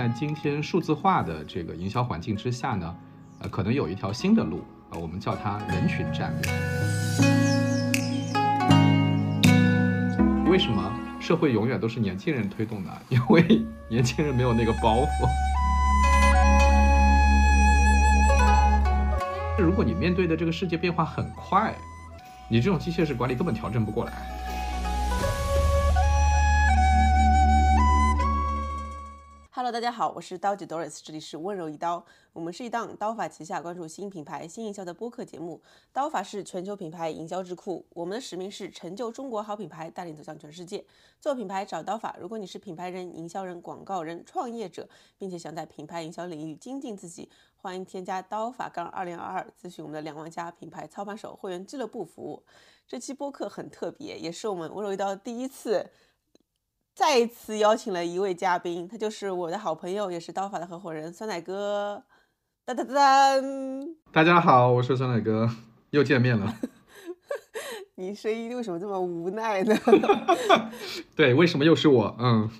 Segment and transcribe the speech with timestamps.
[0.00, 2.96] 在今天数字化的这个营销环境之下呢，
[3.40, 6.50] 呃，可能有一条新的路，呃，我们叫它人群战略。
[10.50, 10.90] 为什么
[11.20, 12.90] 社会永远都是年轻人推动的？
[13.10, 15.28] 因为年轻人没有那个包袱。
[19.58, 21.74] 如果你面对的这个世界变化很快，
[22.48, 24.39] 你这种机械式管理根本调整不过来。
[29.70, 32.04] 大家好，我是刀姐 Doris，这里是温柔一刀。
[32.32, 35.62] 我们是一档刀法旗下关注新品牌、新营销的播客节目。
[35.92, 40.84] 刀法是全球品牌营销智库，我们的使命是成就中国好品牌，带领走向全世界。
[41.20, 42.16] 做品牌找刀法。
[42.18, 52.42] 如果你是品牌人、营销人、广告人、创业者，并且想在品牌营销领域精进自己，欢迎添加刀法杠二零二二，咨询我们的两万家品牌操盘手会员俱乐部服务。
[52.88, 55.88] 这期播客很特别，也是我们温柔一刀第一次。
[57.00, 62.04] 再次邀请了一位嘉宾，他就是我的好朋友，也是刀法的合伙人酸奶哥。
[62.66, 63.42] 哒哒哒哒！
[64.12, 65.48] 大家好，我是酸奶哥，
[65.92, 66.54] 又见面了。
[67.96, 69.74] 你声音为什么这么无奈呢？
[71.16, 72.14] 对，为什么又是我？
[72.18, 72.50] 嗯，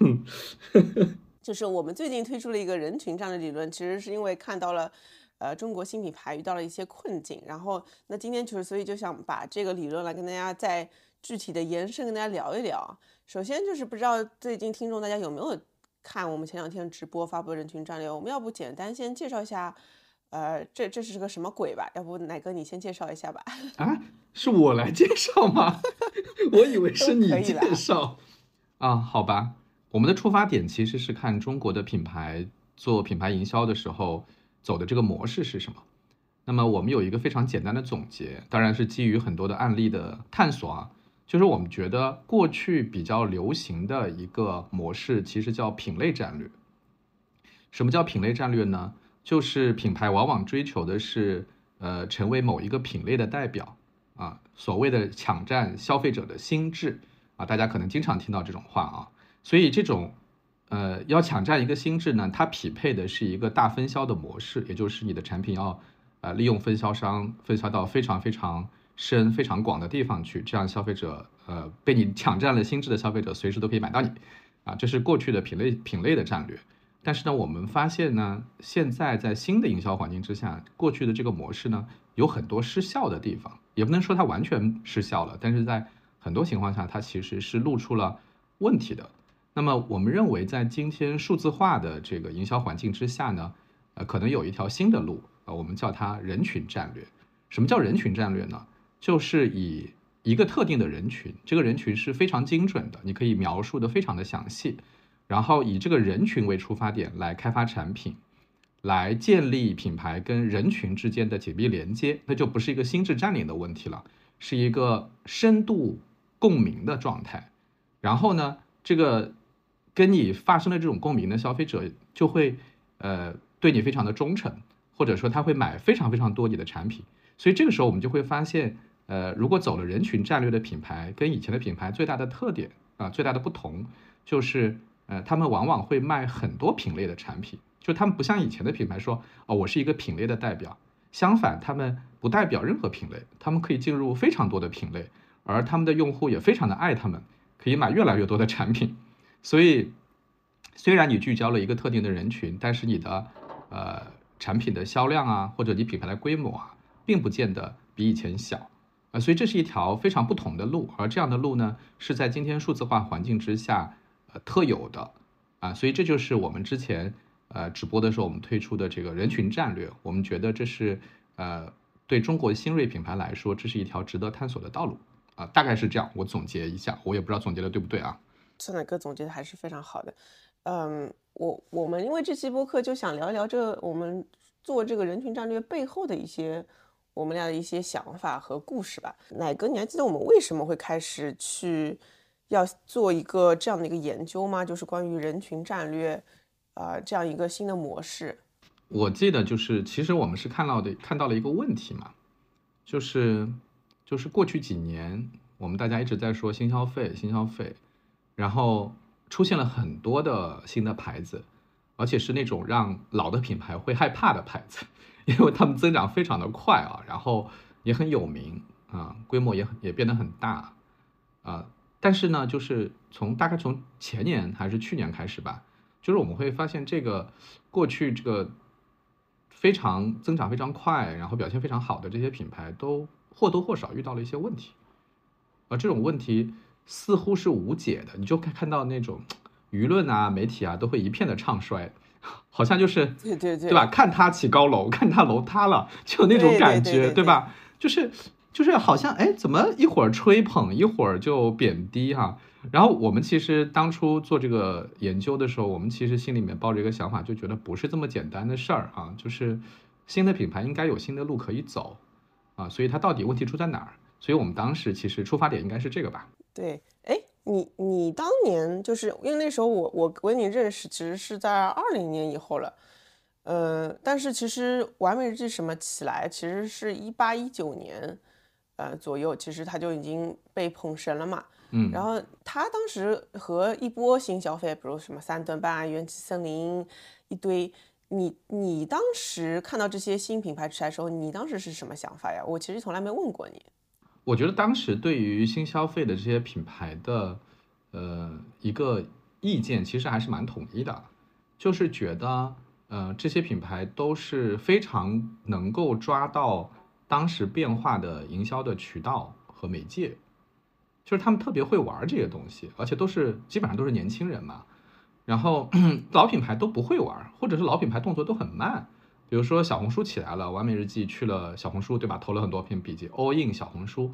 [1.45, 4.91] 就是我们最近推出了一个人群战略理论，其实是因为看到了，
[5.37, 10.89] 呃，中国新品牌遇到了一些困境，然后那今天就是，所以就想把这个理论来跟大家再
[11.23, 12.99] 具体的延伸，跟大家聊一聊。
[13.27, 15.61] 首先就是不知道最近听众大家有没有
[16.03, 18.11] 看我们前两天直播发布的人群战略？
[18.11, 19.75] 我们要不简单先介绍一下，
[20.31, 21.91] 呃，这这是个什么鬼吧？
[21.95, 23.45] 要不奶哥你先介绍一下吧？
[23.77, 24.01] 啊，
[24.33, 25.81] 是我来介绍吗？
[26.53, 28.19] 我以为是你介绍
[28.79, 28.97] 啊？
[28.97, 29.53] 好吧，
[29.91, 34.25] 我们的出发点其实是看中国的品牌做品牌营销的时候
[34.63, 35.83] 走的这个模式是什么。
[36.47, 40.91] 那么我们有一个非常简单的总结，当然是基于很多的案例的探索啊。
[41.31, 46.51] 就是我们觉得过去比较流行的一个模式，其实叫品类战略。
[47.71, 48.93] 什么叫品类战略呢？
[49.23, 51.47] 就是品牌往往追求的是，
[51.79, 53.77] 呃，成为某一个品类的代表
[54.17, 56.99] 啊，所谓的抢占消费者的心智
[57.37, 59.07] 啊，大家可能经常听到这种话啊。
[59.45, 60.13] 所以这种，
[60.69, 65.81] 呃，要抢占一个心智呢，它匹配的是一个大分销的模式，也就是你的产品要，
[66.23, 68.69] 呃，利用分销商分销到非常非常。
[69.01, 74.11] 深非常广的地方去，这样消费者，呃，被你抢占了心智的消费者，随时都可以买到你，
[74.65, 76.61] 啊，这是过去的品类品类的战略。
[77.03, 85.83] 但是呢，我们发现呢，现在在新的营销环境之下，过去的这个模式呢，有很多失效的地方，也不能说它完全失效了，但是在
[86.19, 88.21] 很多情况下，它其实是露出了
[88.59, 89.09] 问题的。
[89.55, 93.51] 那么，我们认为在今天数字化的这个营销环境之下呢，
[93.95, 97.03] 呃，可能有一条新的路，呃，我们叫它人群战略。
[97.49, 98.63] 什么叫人群战略呢？
[99.01, 99.91] 就是以
[100.23, 104.77] 一个特定的人群，这个人群是非常精准的，你可以描述的非常的详细，
[105.27, 108.15] 然后以这个人群为出发点来开发产品，
[108.83, 114.05] 来建立品牌跟人群之间的紧密连接，那就不是一个心智占领的问题了，
[114.39, 115.99] 是一个深度
[116.39, 117.51] 共鸣的状态。
[118.03, 119.33] 然后呢，这个
[119.95, 122.57] 跟你发生了这种共鸣的消费者就会
[122.99, 124.61] 呃对你非常的忠诚，
[124.95, 127.03] 或者说他会买非常非常多你的产品，
[127.39, 128.77] 所以这个时候我们就会发现。
[129.11, 133.85] 呃，如果走了人群战略的品牌，跟以前的品牌最大的特点啊，最大的不同
[134.25, 140.79] 就是，呃，他们往往会卖很多品类的产品，就他们不像以前的品牌说，哦，我是一个品类的代表，
[141.11, 145.11] 相反，他们不代表任何品类，他们可以进入非常多的品类，
[145.43, 147.21] 而他们的用户也非常的爱他们，
[147.59, 148.97] 可以买越来越多的产品，
[149.43, 149.91] 所以，
[150.77, 153.27] 虽然你聚焦了一个特定的人群，但是你的
[153.71, 154.07] 呃
[154.39, 158.71] 产品的销量啊，或者你品牌的规模啊，并不见得比以前小。
[159.13, 163.97] 啊，所以这是一条非常不同的路，而这样的路呢，是在今天数字化环境之下，
[164.33, 165.11] 呃，特有的，
[165.59, 167.13] 啊，所以这就是我们之前
[167.49, 171.01] 呃直播的时候我们推出的这个人群战略，我们觉得这是
[171.35, 171.73] 呃
[172.07, 174.97] 对中国新锐品牌来说，这是一条值得探索的道路，
[175.35, 178.17] 啊，大概是这样，我总结一下，我也不知道总结的对不对啊。
[178.61, 180.15] 酸奶哥总结的还是非常好的，
[180.63, 184.25] 嗯，我我们因为这期播客就想聊一聊这我们
[184.63, 186.65] 做这个人群战略背后的一些。
[187.15, 191.99] 我们俩的一些想法和故事吧，奶哥，你还记得我们为什么会开始去
[192.49, 194.65] 要做一个这样的一个研究吗？
[194.65, 196.23] 就是关于人群战略，
[196.75, 198.39] 呃，这样一个新的模式。
[198.89, 202.13] 我记得就是，其实我们是看到的，看到了一个问题嘛，
[202.85, 203.49] 就是
[204.05, 207.75] 就是过去几年，我们大家一直在说新消费，新消费，
[208.35, 208.93] 然后
[209.29, 211.45] 出现了很多的新的牌子，
[211.97, 214.87] 而且是那种让老的品牌会害怕的牌子。
[215.25, 217.51] 因为他们增长非常的快啊，然后
[217.83, 220.73] 也很有名啊，规模也也变得很大
[221.43, 221.67] 啊。
[222.01, 225.63] 但是呢，就是从大概从前年还是去年开始吧，
[226.01, 227.31] 就是我们会发现这个
[227.71, 228.51] 过去这个
[229.51, 234.73] 非常增长非常快，然后表现非常好的这些品牌，都或多或少遇到了一些问题，
[235.69, 236.55] 而这种问题
[236.87, 239.21] 似乎是无解的，你就看看到那种
[239.71, 241.93] 舆论啊、媒体啊都会一片的唱衰。
[242.51, 243.87] 好像就是对对对，对吧？
[243.87, 247.55] 看他起高楼，看他楼塌了，就有那种感觉，对吧？
[247.79, 248.11] 就是
[248.53, 252.39] 就是好像哎，怎么一会儿吹捧，一会儿就贬低哈？
[252.71, 259.59] 然后我们其实当初做这个研究的时候，我们其实心里面抱着一个想法，就觉得不是这么简单的事儿啊，就是
[260.07, 261.97] 新的品牌应该有新的路可以走
[262.57, 263.93] 啊，所以它到底问题出在哪儿？
[264.19, 266.29] 所以我们当时其实出发点应该是这个吧？
[266.53, 267.17] 对，哎。
[267.51, 272.73] 你你当年就是因为那时候我我跟你认识，其实是在二零年以后了，
[273.43, 278.17] 呃，但是其实完美日记什么起来，其实是一八一九年，
[278.77, 286.87] 呃左右，其实他就已经被捧神了嘛，嗯，然后他当时和一波新消费，比如什么三顿半、元气森林
[287.27, 287.73] 一堆，
[288.09, 292.45] 你你当时看到这些新品牌出来的时候，你当时是什么想法呀？
[292.47, 293.61] 我其实从来没问过你。
[294.31, 297.37] 我觉得当时对于新消费的这些品牌的，
[297.91, 299.05] 呃，一个
[299.41, 301.03] 意见其实还是蛮统一的，
[301.59, 302.55] 就是觉得，
[302.87, 306.71] 呃，这些品牌都是非常能够抓到
[307.09, 310.17] 当时变化的营销的渠道和媒介，
[311.05, 314.65] 就是他们特别会玩这些东西，而且都是基本上都是年轻人嘛，
[315.25, 315.69] 然后
[316.13, 318.87] 老品牌都不会玩，或者是老品牌动作都很慢。
[319.31, 322.19] 比如说小红书起来了，完美日记去了小红书，对吧？
[322.19, 324.13] 投了很多篇笔记，all in 小红书。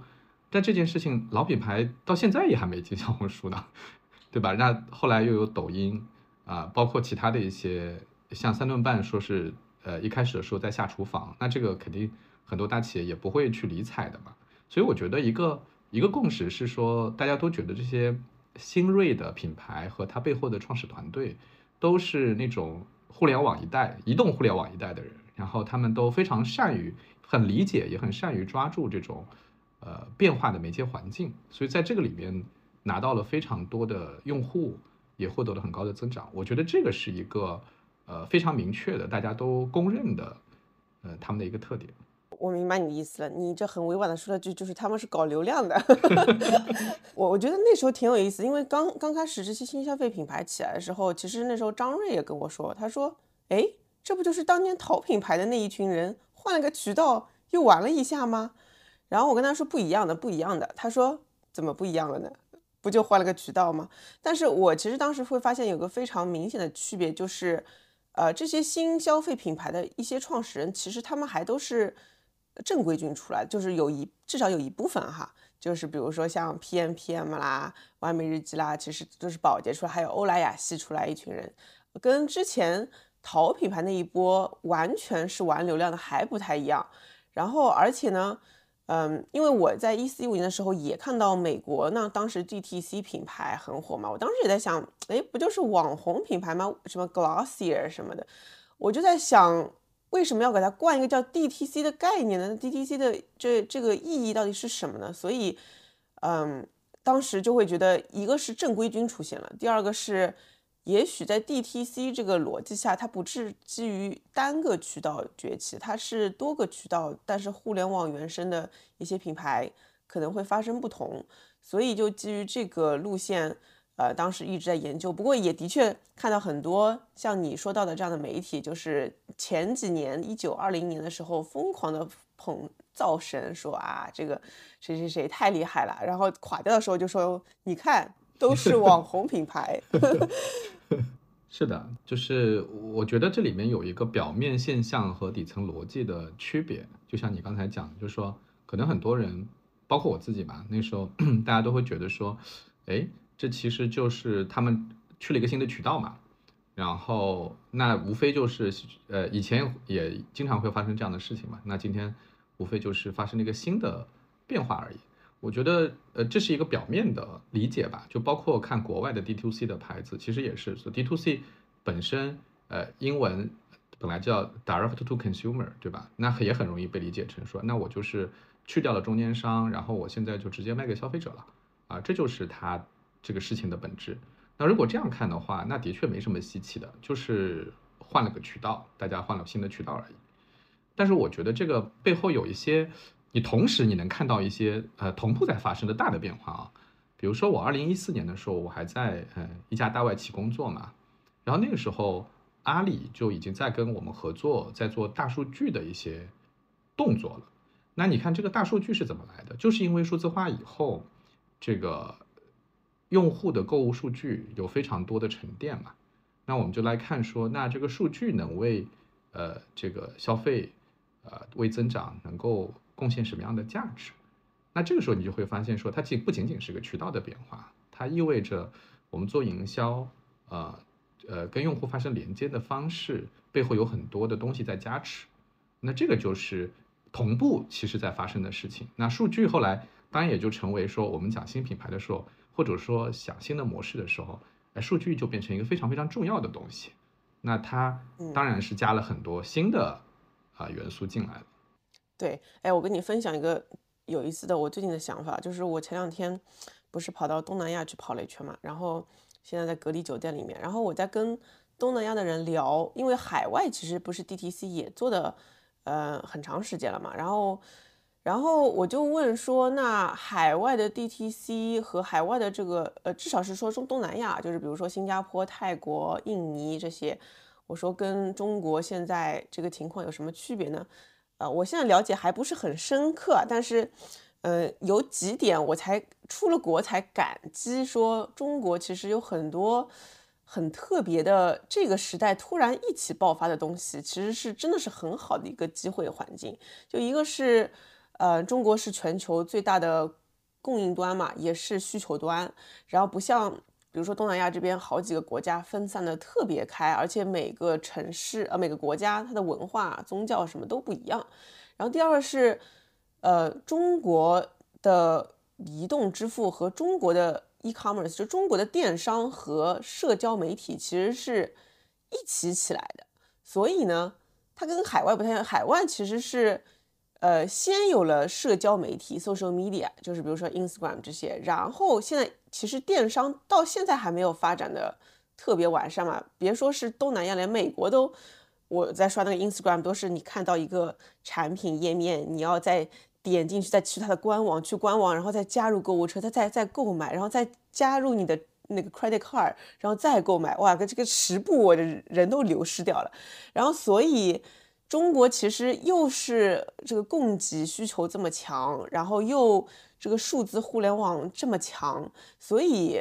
[0.50, 3.64] 但这件事情老品牌到现在也还没进小红书呢，
[4.30, 4.52] 对吧？
[4.52, 6.06] 那后来又有抖音
[6.44, 7.98] 啊，包括其他的一些，
[8.32, 9.54] 像三顿半说是
[9.84, 12.10] 呃一开始的时候在下厨房，那这个肯定
[12.44, 14.34] 很多大企业也不会去理睬的嘛。
[14.68, 18.14] 所以我觉得一个一个共识是说，大家都觉得这些
[18.56, 21.38] 新锐的品牌和它背后的创始团队
[21.80, 22.84] 都是那种。
[23.16, 26.94] 互联网一代，移动互联网一代的人，然后他们都非常善于、
[27.26, 29.24] 很理解，也很善于抓住这种
[29.80, 32.44] 呃变化的媒介环境，所以在这个里面
[32.82, 34.78] 拿到了非常多的用户，
[35.16, 36.28] 也获得了很高的增长。
[36.32, 37.58] 我觉得这个是一个
[38.04, 40.36] 呃非常明确的，大家都公认的
[41.00, 41.90] 呃他们的一个特点。
[42.38, 45.74] 我明白你的意思了，你这很委婉的说了句，就是他们是搞流量的。
[47.14, 53.16] 我我觉得那时候挺有意思，因为刚刚开始这些新消费品牌起来的时候，其实那时候张瑞也跟我说，他说，
[53.48, 53.66] 哎，
[54.04, 58.52] 这不就是当年淘品牌的那一群人换了个渠道又玩了一下吗？
[59.08, 60.70] 然后我跟他说不一样的，不一样的。
[60.76, 61.20] 他说
[61.52, 62.30] 怎么不一样了呢？
[62.82, 63.88] 不就换了个渠道吗？
[64.20, 67.64] 但是我其实当时会发现有个非常明显的区别，就是，
[68.12, 71.96] 呃，这些新消费品牌的一些创始人，其实他们还都是。
[72.64, 81.52] 正规军出来，就是有一至少有一部分哈，就是比如说像 P M P M 啦、完美日记啦，其实就是宝洁出来，还有欧莱雅系出来一群人，
[82.00, 82.88] 跟之前
[83.22, 86.86] 淘品牌那一波完全是玩流量的还不太一样。
[87.32, 88.38] 然后而且呢，
[88.86, 96.74] 嗯，因为我在一四一五年的时候也看到美国那当时 D T C 品牌很火嘛，我当时也在想，哎，不就是网红品牌吗？
[96.86, 98.26] 什么 Glossier 什么的，
[98.78, 99.70] 我就在想。
[100.10, 105.12] 为什么要给它冠一个叫 DTC 的概念呢？DTC 的这这个意义到底是什么呢？
[105.12, 105.58] 所以，
[106.20, 106.66] 嗯，
[107.02, 110.34] 当时就会觉得，一个是正规军出现了，第二个是，
[110.84, 119.70] 也许在 DTC 这个逻辑下，它不是基于单个渠道崛起，它是多个渠道，但是互联网原生的一些品牌
[120.06, 121.24] 可能会发生不同，
[121.60, 123.56] 所以就基于这个路线。
[123.96, 134.38] 呃，当时一直在研究，不过也的确看到很多像你说到的这样的媒体，就是前几年一九二零年的时候疯狂的捧造神，说啊这个
[134.80, 139.80] 谁谁谁太厉害了，然后垮掉的时候就说你看都是网红品牌。
[141.48, 142.60] 是的，就是
[142.92, 148.36] 我觉得这里面有一个表面现象和底层逻辑的区别，就像你刚才讲，就是说
[148.66, 149.48] 可能很多人，
[149.86, 151.08] 包括我自己吧，那时候
[151.46, 152.36] 大家都会觉得说，
[152.84, 153.08] 哎。
[153.38, 154.88] 这其实就是他们
[155.20, 156.16] 去了一个新的渠道嘛，
[156.74, 158.72] 然后那无非就是
[159.08, 162.14] 呃以前也经常会发生这样的事情嘛，那今天
[162.56, 164.06] 无非就是发生了一个新的
[164.46, 164.96] 变化而已。
[165.40, 171.42] 我觉得呃这是一个表面的理解吧，就包括看国外的 D to C 的牌子，其实也是所 D to C
[171.84, 172.38] 本身
[172.68, 173.50] 呃英文
[173.98, 176.10] 本来叫 Direct to Consumer 对吧？
[176.16, 178.30] 那也很容易被理解成说那我就是
[178.66, 181.46] 去掉了中间商，然后我现在就直接卖给消费者了
[181.88, 182.84] 啊，这就是它。
[183.26, 184.16] 这个事情的本质，
[184.56, 190.14] 那如果这样看的话，那的确没什么稀奇的，就是换了个渠道，大家换了新的渠道而已。
[190.94, 192.88] 但是我觉得这个背后有一些，
[193.32, 196.70] 你同时你能看到一些呃同步在发生的大的变化啊。
[197.16, 200.92] 比如说我二零一四年的时候，我还在呃一家大外企工作嘛，
[201.42, 202.30] 然后那个时候
[202.62, 206.28] 阿里就已经在跟我们合作，在做大数据的一些
[206.96, 207.42] 动作了。
[207.96, 209.56] 那你看这个大数据是怎么来的？
[209.56, 211.04] 就是因为数字化以后，
[211.58, 212.14] 这个
[213.08, 215.92] 用户的购物数据有非常多的沉淀嘛。
[216.44, 218.86] 那我们就来看说，那这个数据能为
[219.32, 220.70] 呃这个消费
[221.24, 224.12] 呃为增长能够贡献什么样的价值？
[224.72, 228.70] 那这个时候你就会发现说，它仅不仅仅是个渠道的变化，它意味着
[229.10, 230.06] 我们做营销，
[230.48, 230.78] 呃
[231.28, 235.26] 呃，跟用户发生连接的方式背后有很多的东西在加持。
[235.80, 236.70] 那这个就是
[237.10, 238.86] 同步其实在发生的事情。
[238.96, 244.40] 那数据后来当然也就成为说我们讲新品牌的时候，或者说想新的模式的时候，
[244.74, 246.90] 哎，数据就变成一个非常非常重要的东西。
[247.42, 248.00] 那它
[248.34, 250.00] 当然是加了很多新的
[250.56, 251.46] 啊元素进来了。
[252.18, 253.64] 对，哎，我跟你分享一个。
[254.06, 256.40] 有意思的，我最近的想法就是，我前两天
[256.92, 259.04] 不是跑到东南亚去跑了一圈嘛，然后
[259.42, 261.36] 现在在隔离酒店里面，然后我在跟
[261.76, 265.34] 东南亚的人聊，因为海外其实不是 DTC 也做的，
[265.82, 267.60] 呃，很长时间了嘛，然后，
[268.26, 277.16] 然后我就问说，那海外的 DTC 和海外的这个，呃，至少是说中东南亚，就是比如说新加坡、泰国、印尼这些，
[277.68, 280.84] 我说跟中国现在这个情况有什么区别呢？
[281.38, 283.88] 呃，我现在了解还不是很深刻，但是，
[284.40, 289.88] 呃，有几点我才出了国才感激，说中国其实有很多
[290.44, 296.58] 很特别的这个时代突然一起爆发的东西，其实是真的是很好的一个机会环境。
[296.88, 297.70] 就一个是，
[298.18, 300.10] 呃，中国是全球最大的
[300.60, 302.52] 供应端嘛，也是需求端，
[302.86, 303.60] 然后不像。
[303.92, 311.26] 比如说东南亚这边好几个国家分散的特别开，而且每个城市呃每个国家它的文化、宗教什么都不一样。
[311.78, 312.60] 然后第二是，
[313.22, 314.46] 呃中国
[314.82, 321.54] 的移动支付和中国的 e-commerce，就中国的电商和社交媒体其实是
[322.10, 323.06] 一起起来的。
[323.42, 324.12] 所以呢，
[324.54, 326.62] 它跟海外不太一样，海外其实是。
[327.20, 334.94] 呃，先有了社交媒体 （social media），就是比如说 Instagram 这些，然后现在其实电商到现在还没有发展的
[335.34, 336.22] 特别完善嘛。
[336.36, 338.12] 别说是东南亚，连美国都，
[338.68, 340.94] 我在刷那个 Instagram 都是你看到一个
[341.24, 342.86] 产品页面，你要再
[343.22, 353.10] 点进去，再去它的官网，去官网，然后再加入购物车，再再再购买，然后再加入你的那个 credit card，然后再购买，哇，这个十步我的人都流失掉了。
[353.54, 354.42] 然后所以。
[354.88, 359.66] 中国其实又是这个供给需求这么强，然后又
[359.98, 363.00] 这个数字互联网这么强，所以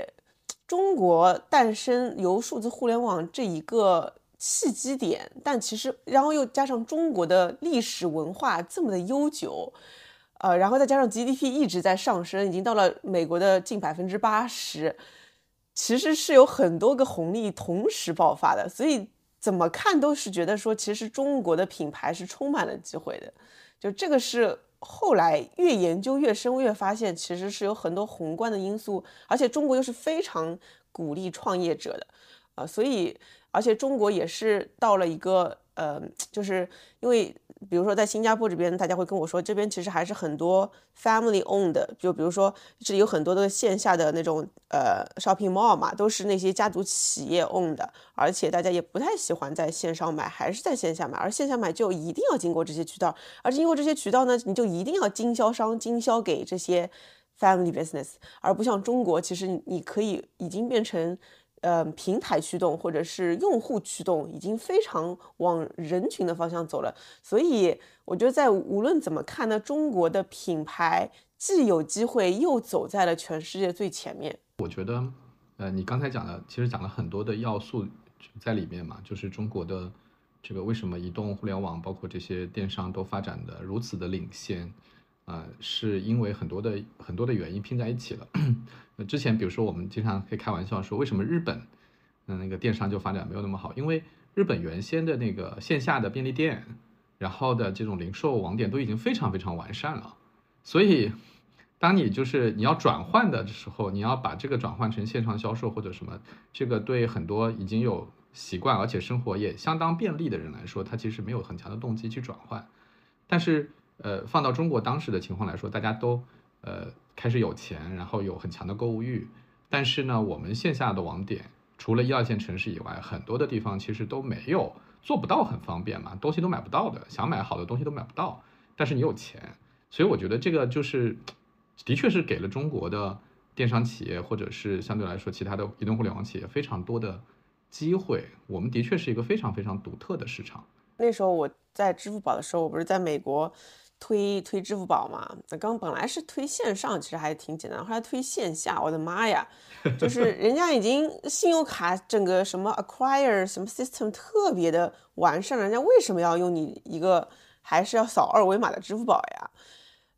[0.66, 9.72] 中国诞生由数字互联网这一个契机点，但其实然后又加上中国的历史文化这么的悠久，
[10.40, 14.98] 呃，然后再加上 GDP 一直在上升，已经到了美国的近百分之八十，
[15.76, 19.08] 其实是有很多个红利同时爆发的，所以。
[19.46, 23.32] 怎么看都是觉得说，其实中国的品牌是充满了机会的，
[23.80, 30.58] 就这个是后来越研究越深，越发现其实是有很多宏观的因素，而且中国又是非常
[30.92, 32.08] 鼓励创业者的，
[32.56, 33.16] 啊，所以
[33.52, 36.68] 而且中国也是到了一个呃，就是
[37.02, 37.36] 因为。
[37.70, 40.70] 比如说在新加坡这边，大家会跟我说，这边其实还是很多
[41.02, 47.80] family owned，就比如说这里有很多的线下的那种呃 shopping mall 嘛，都是那些家族企业 owned，
[48.14, 56.90] 而且大家也不太喜欢在线上买，还是在线下买，而线下买就一定要经过这些渠道，而经过这些渠道呢，你就一定要经销商经销给这些
[57.40, 61.18] family business，而不像中国，其实你可以已经变成。
[61.62, 66.96] 呃，平台驱动或者是用户驱动，已经非常往人群的方向走了。
[67.24, 74.38] 所以我觉得，在无论怎么看呢，中国的品牌既有机会，又走在了全世界最前面。
[74.58, 75.04] 我觉得，
[75.58, 77.88] 呃，你刚才讲的，其实讲了很多的要素
[78.40, 79.92] 在里面嘛，就是中国的
[80.44, 84.72] 这个为什么移动互联网，包括这些电商都发展的如此的领先。
[85.26, 88.28] 呃，是因为很多的很多的原因拼在一起了。
[88.96, 91.62] 那之前，比如说我们经常可以开玩笑说，为什么日本，
[92.28, 93.74] 嗯，那个电商就发展没有那么好？
[93.74, 94.04] 因为
[94.34, 96.64] 日本原先的那个线下的便利店，
[97.18, 100.16] 然后的这种零售网点都已经非常非常完善了。
[100.64, 101.12] 所以，
[101.80, 106.20] 当你就是你要转换的时候，你要把这个转换成线上销售或者什么，
[106.54, 112.68] 这个对很多已经有习惯而且生活也相当便利的人来说，他其实没有很强的动机去转换。
[113.28, 116.22] 但是，呃，放到中国当时的情况来说，大家都
[116.62, 119.28] 呃开始有钱，然后有很强的购物欲。
[119.70, 128.44] 但是呢，我们线下的网点除了一二线城市以外，很多的地方其实都没有做不到很方便嘛，东西都买不到的，想买好的东西都买不到。
[128.76, 129.42] 但是你有钱，
[129.90, 131.18] 所以我觉得这个就是，
[131.84, 133.18] 的确是给了中国的
[133.56, 137.22] 电商企业或者是相对来说其他的移动互联网企业非常多的
[137.70, 140.64] 机会，我们的确是一个非常非常独特的市场。
[140.98, 143.52] 那时候我在支付宝的时候，我不是在美国
[144.00, 145.36] 推推支付宝嘛？
[145.50, 149.48] 那刚本来是推线上，其实还挺简单，后来推线下，我的妈呀，
[150.00, 157.28] 就是人家已经信用卡整个什么 acquire 什么 system 特别的完善，人家为什么要用你一个
[157.62, 159.50] 还是要扫二维码的支付宝呀？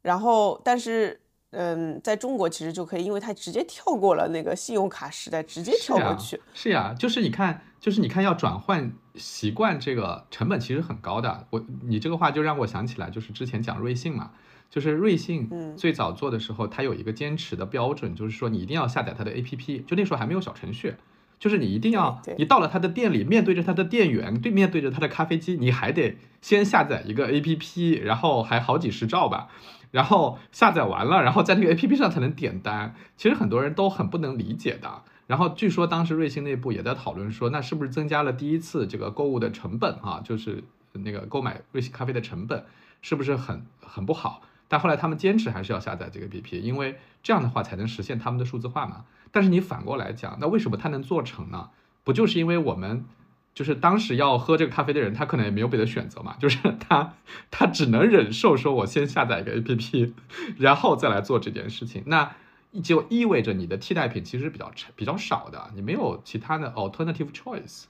[0.02, 1.22] 然后，但是。
[1.52, 6.40] 嗯，在中国其实就可以，因为它直接跳过了那个信用卡时代，直接跳过去。
[6.54, 11.48] 是呀，就是你看，就是你看，要转换习惯这个成本其实很高的。
[11.52, 14.32] 我你这个话就让我想起来，就是之前讲瑞幸嘛，
[14.70, 20.96] 就是瑞幸最早做的时候，它有一个坚持的标准，就是说你一定要下载它的 APP，就那时候还没有小程序，
[21.40, 29.48] 就是你一定要，你到了他的店里，面对着他的店员，对面对着他的咖啡机，你还得先下载一个 APP，然后还好几十兆吧。
[29.90, 32.94] 然后下载完了，然后在那个 A P P 上才能点单。
[33.16, 35.04] 其实很多人都很不能理解的。
[35.28, 40.22] 然后据说当时瑞幸内部也在讨论说，那是不是增加了第一次这个购物的成本啊？
[40.24, 42.66] 就是那个购买瑞幸咖啡的成本
[43.02, 44.42] 是不是很很不好？
[44.68, 49.06] 但后来他们坚持还是要下载这个 A P P，因为这样的话才能实现他们的数字化嘛。
[49.32, 51.70] 但是你反过来讲，那为什么它能做成呢？
[52.04, 53.06] 不就是因为我们？
[53.54, 57.16] 就是当时要喝这个咖啡的人，他可能也没有别的选择嘛，就是他
[57.50, 60.14] 他只能忍受说，我先下载一个 A P P，
[60.60, 62.36] 然后再来做这件事情，那
[62.82, 67.86] 就意味着你的替代品其实比较比较少的，你没有其他的 alternative choice，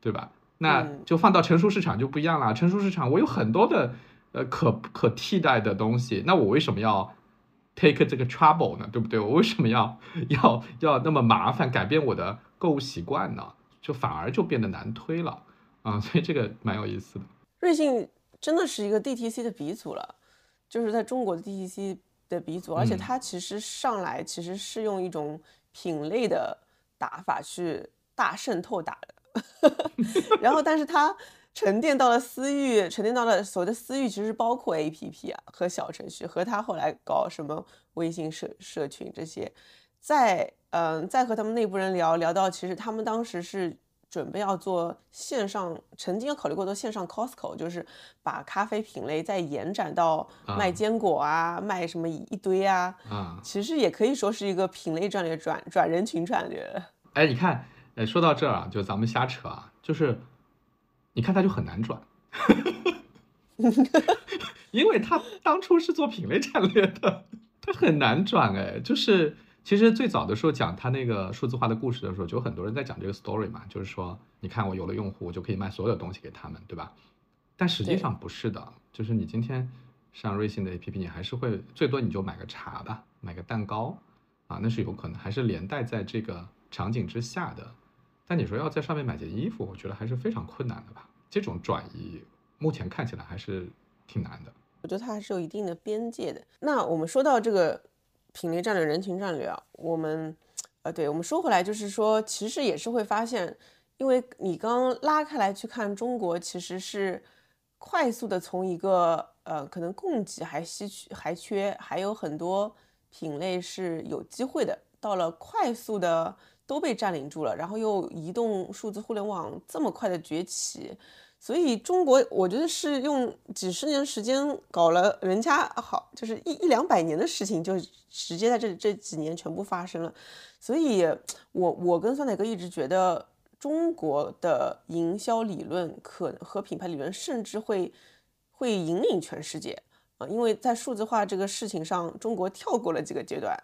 [0.00, 0.30] 对吧？
[0.58, 3.94] 那就放到成熟市场就不一样了，成熟市场我有很多的
[4.32, 7.14] 呃可可替代的东西，那我为什么要
[7.74, 8.88] take 这个 trouble 呢？
[8.92, 9.18] 对不对？
[9.18, 13.52] 我为什么要要要那么麻烦改变我的购物习惯呢？
[13.82, 15.42] 就反而就变得难推了
[15.82, 17.24] 啊，所以这个蛮有意思的。
[17.60, 18.08] 瑞幸
[18.40, 20.14] 真的是一个 DTC 的鼻祖了，
[20.68, 21.98] 就是在中国的 DTC
[22.34, 25.40] 的鼻祖，而且他其实上来其实是用一种
[25.72, 26.56] 品类的
[26.98, 29.90] 打法去大渗透打的，
[30.40, 31.16] 然后但是他
[31.54, 39.50] 沉淀到了私域，沉淀到了所谓的私域，其实包括 APP 啊和小程序，和他后来搞什么微信社社群这些。
[40.00, 43.74] 在嗯，在和他们内部人聊聊到，其实他们当时是
[44.14, 47.84] 准备要做线上，曾经有考虑过做线上 Costco，就是
[48.22, 56.80] 把咖啡品类再延展到卖坚果啊，卖什么一堆啊，啊，其实也可以说是一个品类战略转转人群战略。
[57.14, 60.20] 哎，你看，哎，说到这儿啊，就咱们瞎扯啊，就是
[61.14, 62.00] 你看它就很难转，
[64.70, 67.24] 因为他当初是做品类战略的，
[67.60, 69.36] 他很难转哎，就是。
[69.64, 76.92] 其实最早的时候讲他那个数字化的故事的时候，就有很多人在讲这个 story 嘛，就是说，你看我有了用户，我就可以卖所有东西给他们，对吧？
[77.56, 79.66] 但实际上不是的，就是你今天
[80.12, 83.96] 上瑞幸的 APP，你还是会最多你就买个茶吧，买个蛋糕，
[84.48, 87.66] 啊，那是有可能，还是连带在这个场景之下的。
[88.26, 91.08] 但你说要在上面买件衣服，我觉得还是非常困难的吧？
[91.30, 92.20] 这种转移
[92.58, 93.66] 目前看起来还是
[94.06, 94.52] 挺难的。
[94.82, 96.44] 我觉得它还是有一定的边界的。
[96.60, 97.82] 那我们说到这个。
[98.34, 100.36] 品类战略、人群战略啊，我们，
[100.82, 103.56] 呃，对我们说回来，就是说，其实也是会发现，
[103.96, 107.22] 因为你刚拉开来去看中国，其实是
[107.78, 112.74] 快速的从一个呃，可能供给还稀缺、还缺，还有很多
[113.10, 120.98] 品类是有机会的，到了快速的都被占领住了，然后又移动数字互联网这么快的崛起。
[121.44, 127.78] 所以中国，我觉得是用几十年时间搞了人家好，就是一一两百年的事情，就
[128.08, 130.14] 直接在这这几年全部发生了。
[130.58, 131.06] 所以，
[131.52, 133.26] 我我跟酸奶哥一直觉得，
[133.60, 137.92] 中国的营销理论可和品牌理论，甚至会
[138.50, 139.82] 会引领全世界
[140.16, 143.54] 啊，因为在数字化这个事情上，中国跳过了几个阶段，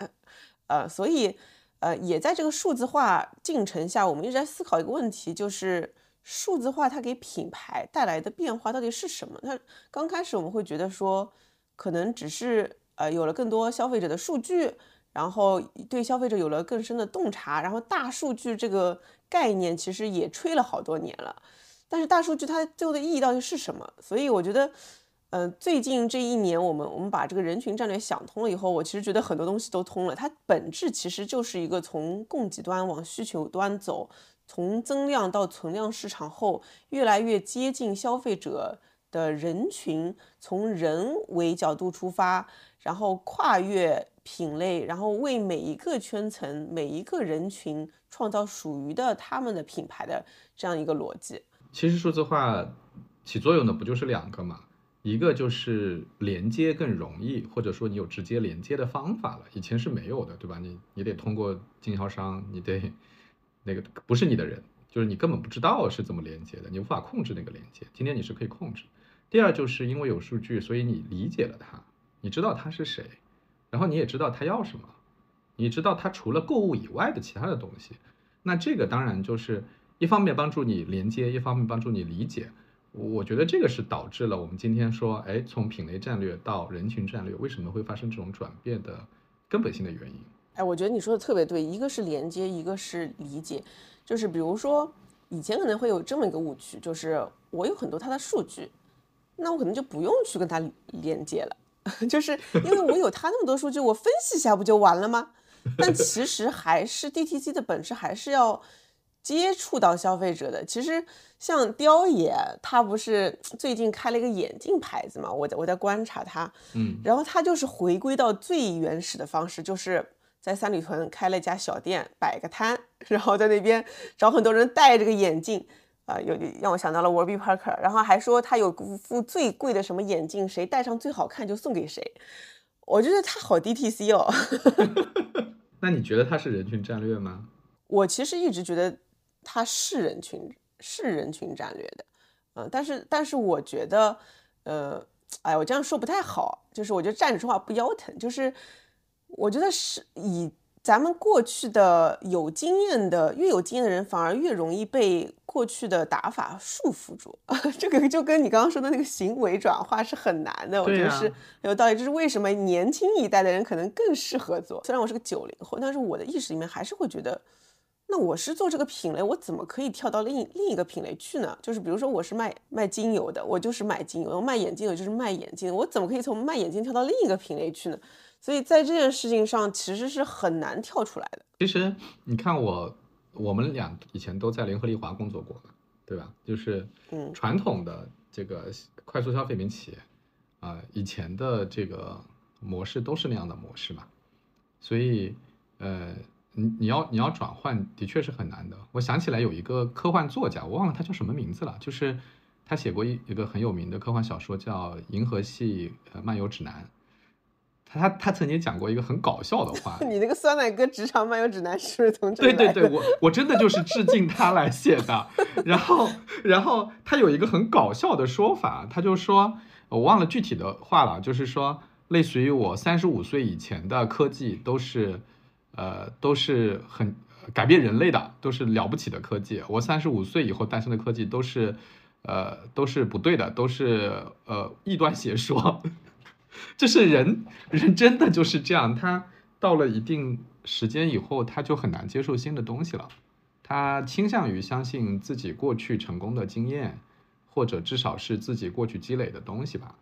[0.66, 1.34] 呃，所以
[1.78, 5.94] 呃，也在这个数字化进程下，我们一直在思考一个问题，就是。
[6.22, 9.38] 数字化它给品牌带来的变化到底是什么？
[9.42, 9.58] 它
[9.90, 11.32] 刚开始我们会觉得说，
[11.76, 14.74] 可能只是呃有了更多消费者的数据，
[15.12, 21.34] 然后对消费者有了更深的洞察，然后大数据这个概念其实也吹了好多年了。
[21.88, 23.92] 但是大数据它最后的意义到底是什么？
[24.00, 24.70] 所以我觉得，
[25.30, 30.14] 嗯，最近这一年我们我们把这个人群战略想通了以后，我其实觉得很多东西都通了。
[30.14, 34.08] 它本质其实就是一个从供给端往需求端走。
[34.52, 38.80] 从增量到存量市场后，越来越接近消费者
[39.12, 42.44] 的人群，从人为角度出发，
[42.80, 51.40] 然后跨越品类，然后为每一个圈层、每一个人群创造属于的他们的品牌的这样一个逻辑。
[51.70, 52.66] 其实数字化
[53.24, 54.58] 起作用的不就是两个嘛？
[55.02, 60.58] 一个就是连接更容易，或者说你有直接连接的方法了，以前是没有的，对吧？
[60.58, 62.92] 你你得通过经销商，你得。
[63.62, 67.86] 那个不是你的人就是你根本不知道是怎么连接的，你无法控制那个连接。
[67.92, 68.84] 今天你是可以控制。
[69.28, 71.82] 第二，就是因为有数据，所以你理解了他，
[72.20, 73.04] 你知道他是谁，
[73.70, 74.88] 然后你也知道他要什么，
[75.56, 77.94] 你知道他除了购物以外的其他的东西。
[78.42, 79.62] 那这个当然就是
[79.98, 82.50] 一方面帮助你连接，一方面帮助你理解。
[82.92, 89.06] 我觉得这个是导致了我们今天说，哎，从品类战略到人群战略，为什么会发生这种转变的
[89.48, 90.18] 根本性的原因。
[90.60, 93.64] 哎，我觉得你说的特别对，一个是连接，一个是理解。
[94.04, 94.92] 就是比如说，
[95.30, 98.70] 以前可能会有这么一个误区，就是我有很多它的数据，
[99.36, 101.56] 那我可能就不用去跟它连接了，
[102.10, 105.30] 就是因为我有它那么多数据，我分析一下不就完了吗？
[105.78, 108.60] 但其实还是 DTC 的本质还是要。
[109.22, 111.04] 接触到消费者的，其实
[111.38, 115.30] 像雕爷，他不是最近开了一个眼镜牌子嘛？
[115.30, 120.02] 我在我在观察他，嗯，然后他就是回归到最原始的方式，就是
[120.40, 123.84] 在三里屯开了一家小店，摆个摊，然后在那边
[124.16, 125.66] 找很多人戴这个眼镜，
[126.06, 132.02] 啊，有让我想到了 Warby Parker，然后还说他有副最贵的什么眼镜，谁戴上最好看就送给谁。
[132.86, 134.32] 我觉得他好 DTC 哦。
[135.80, 137.48] 那你觉得他是人群战略吗？
[137.86, 138.98] 我其实一直觉得。
[139.42, 142.04] 他是人群是人群战略的，
[142.52, 144.14] 嗯，但是但是我觉得，
[144.64, 145.02] 呃，
[145.40, 148.52] 哎，我这样说不太好，就是我觉得站着说话不腰疼，就是
[149.32, 150.50] 我觉得是以
[150.82, 157.38] 咱们过去的有经验的，越有经验的人反而越容易被过去的打法束缚住，
[157.78, 161.94] 这个就跟你刚刚说的那个行为转化是很难的，我觉得是有道理。
[161.94, 164.82] 这是为什么年轻一代的人可能更适合做？
[164.84, 167.40] 虽然我是个九零后，但是我的意识里面还是会觉得。
[168.12, 171.56] 那我是做这个品类，我怎么可以跳到另另一个品类去呢？
[171.62, 175.72] 就是比如说我是卖卖精油的，我就是买精油；我卖眼镜的，就是卖眼镜。
[175.72, 177.96] 我怎么可以从卖眼镜跳到另一个品类去呢？
[178.40, 181.44] 所以在这件事情上，其实是很难跳出来的。
[181.58, 182.94] 其实你看我，
[183.32, 185.70] 我们俩以前都在联合利华工作过的，
[186.06, 186.32] 对吧？
[186.44, 188.70] 就是嗯，传统的这个
[189.04, 189.98] 快速消费品企业
[190.60, 192.20] 啊，以前的这个
[192.60, 194.06] 模式都是那样的模式嘛，
[194.80, 195.34] 所以
[195.78, 196.14] 呃。
[196.52, 198.76] 你你要你要转换的确是很难的。
[198.90, 202.18] 我想起来有一个科幻作家，我忘了他叫什么名字了，就是
[202.66, 206.82] 他写过一一个很有名的科幻小说，叫《银河系呃漫游指南》。
[207.92, 209.98] 他他他曾经讲过一个很搞笑的话。
[210.06, 215.26] 你那个酸奶哥职场漫游指南是不是从这对对对，我我真的就是致敬他来写的。
[215.64, 216.08] 然后
[216.44, 225.20] 然后他有一个很搞笑的说法，他就说我忘了具体的话了，就是说类似于我三十五岁以前的科技都是。
[225.76, 227.14] 呃，都是很
[227.54, 229.62] 改变人类的，都是了不起的科技。
[229.68, 231.74] 我三十五岁以后诞生的科技都是，
[232.22, 234.12] 呃，都是不对的，都是
[234.46, 235.80] 呃异端邪说。
[236.76, 239.26] 就是人，人真的就是这样，他
[239.58, 243.08] 到了一定时间以后，他就很难接受新的东西了。
[243.62, 246.98] 他倾向于相信自己过去成功的经验，
[247.48, 249.94] 或者至少是自己过去积累的东西吧。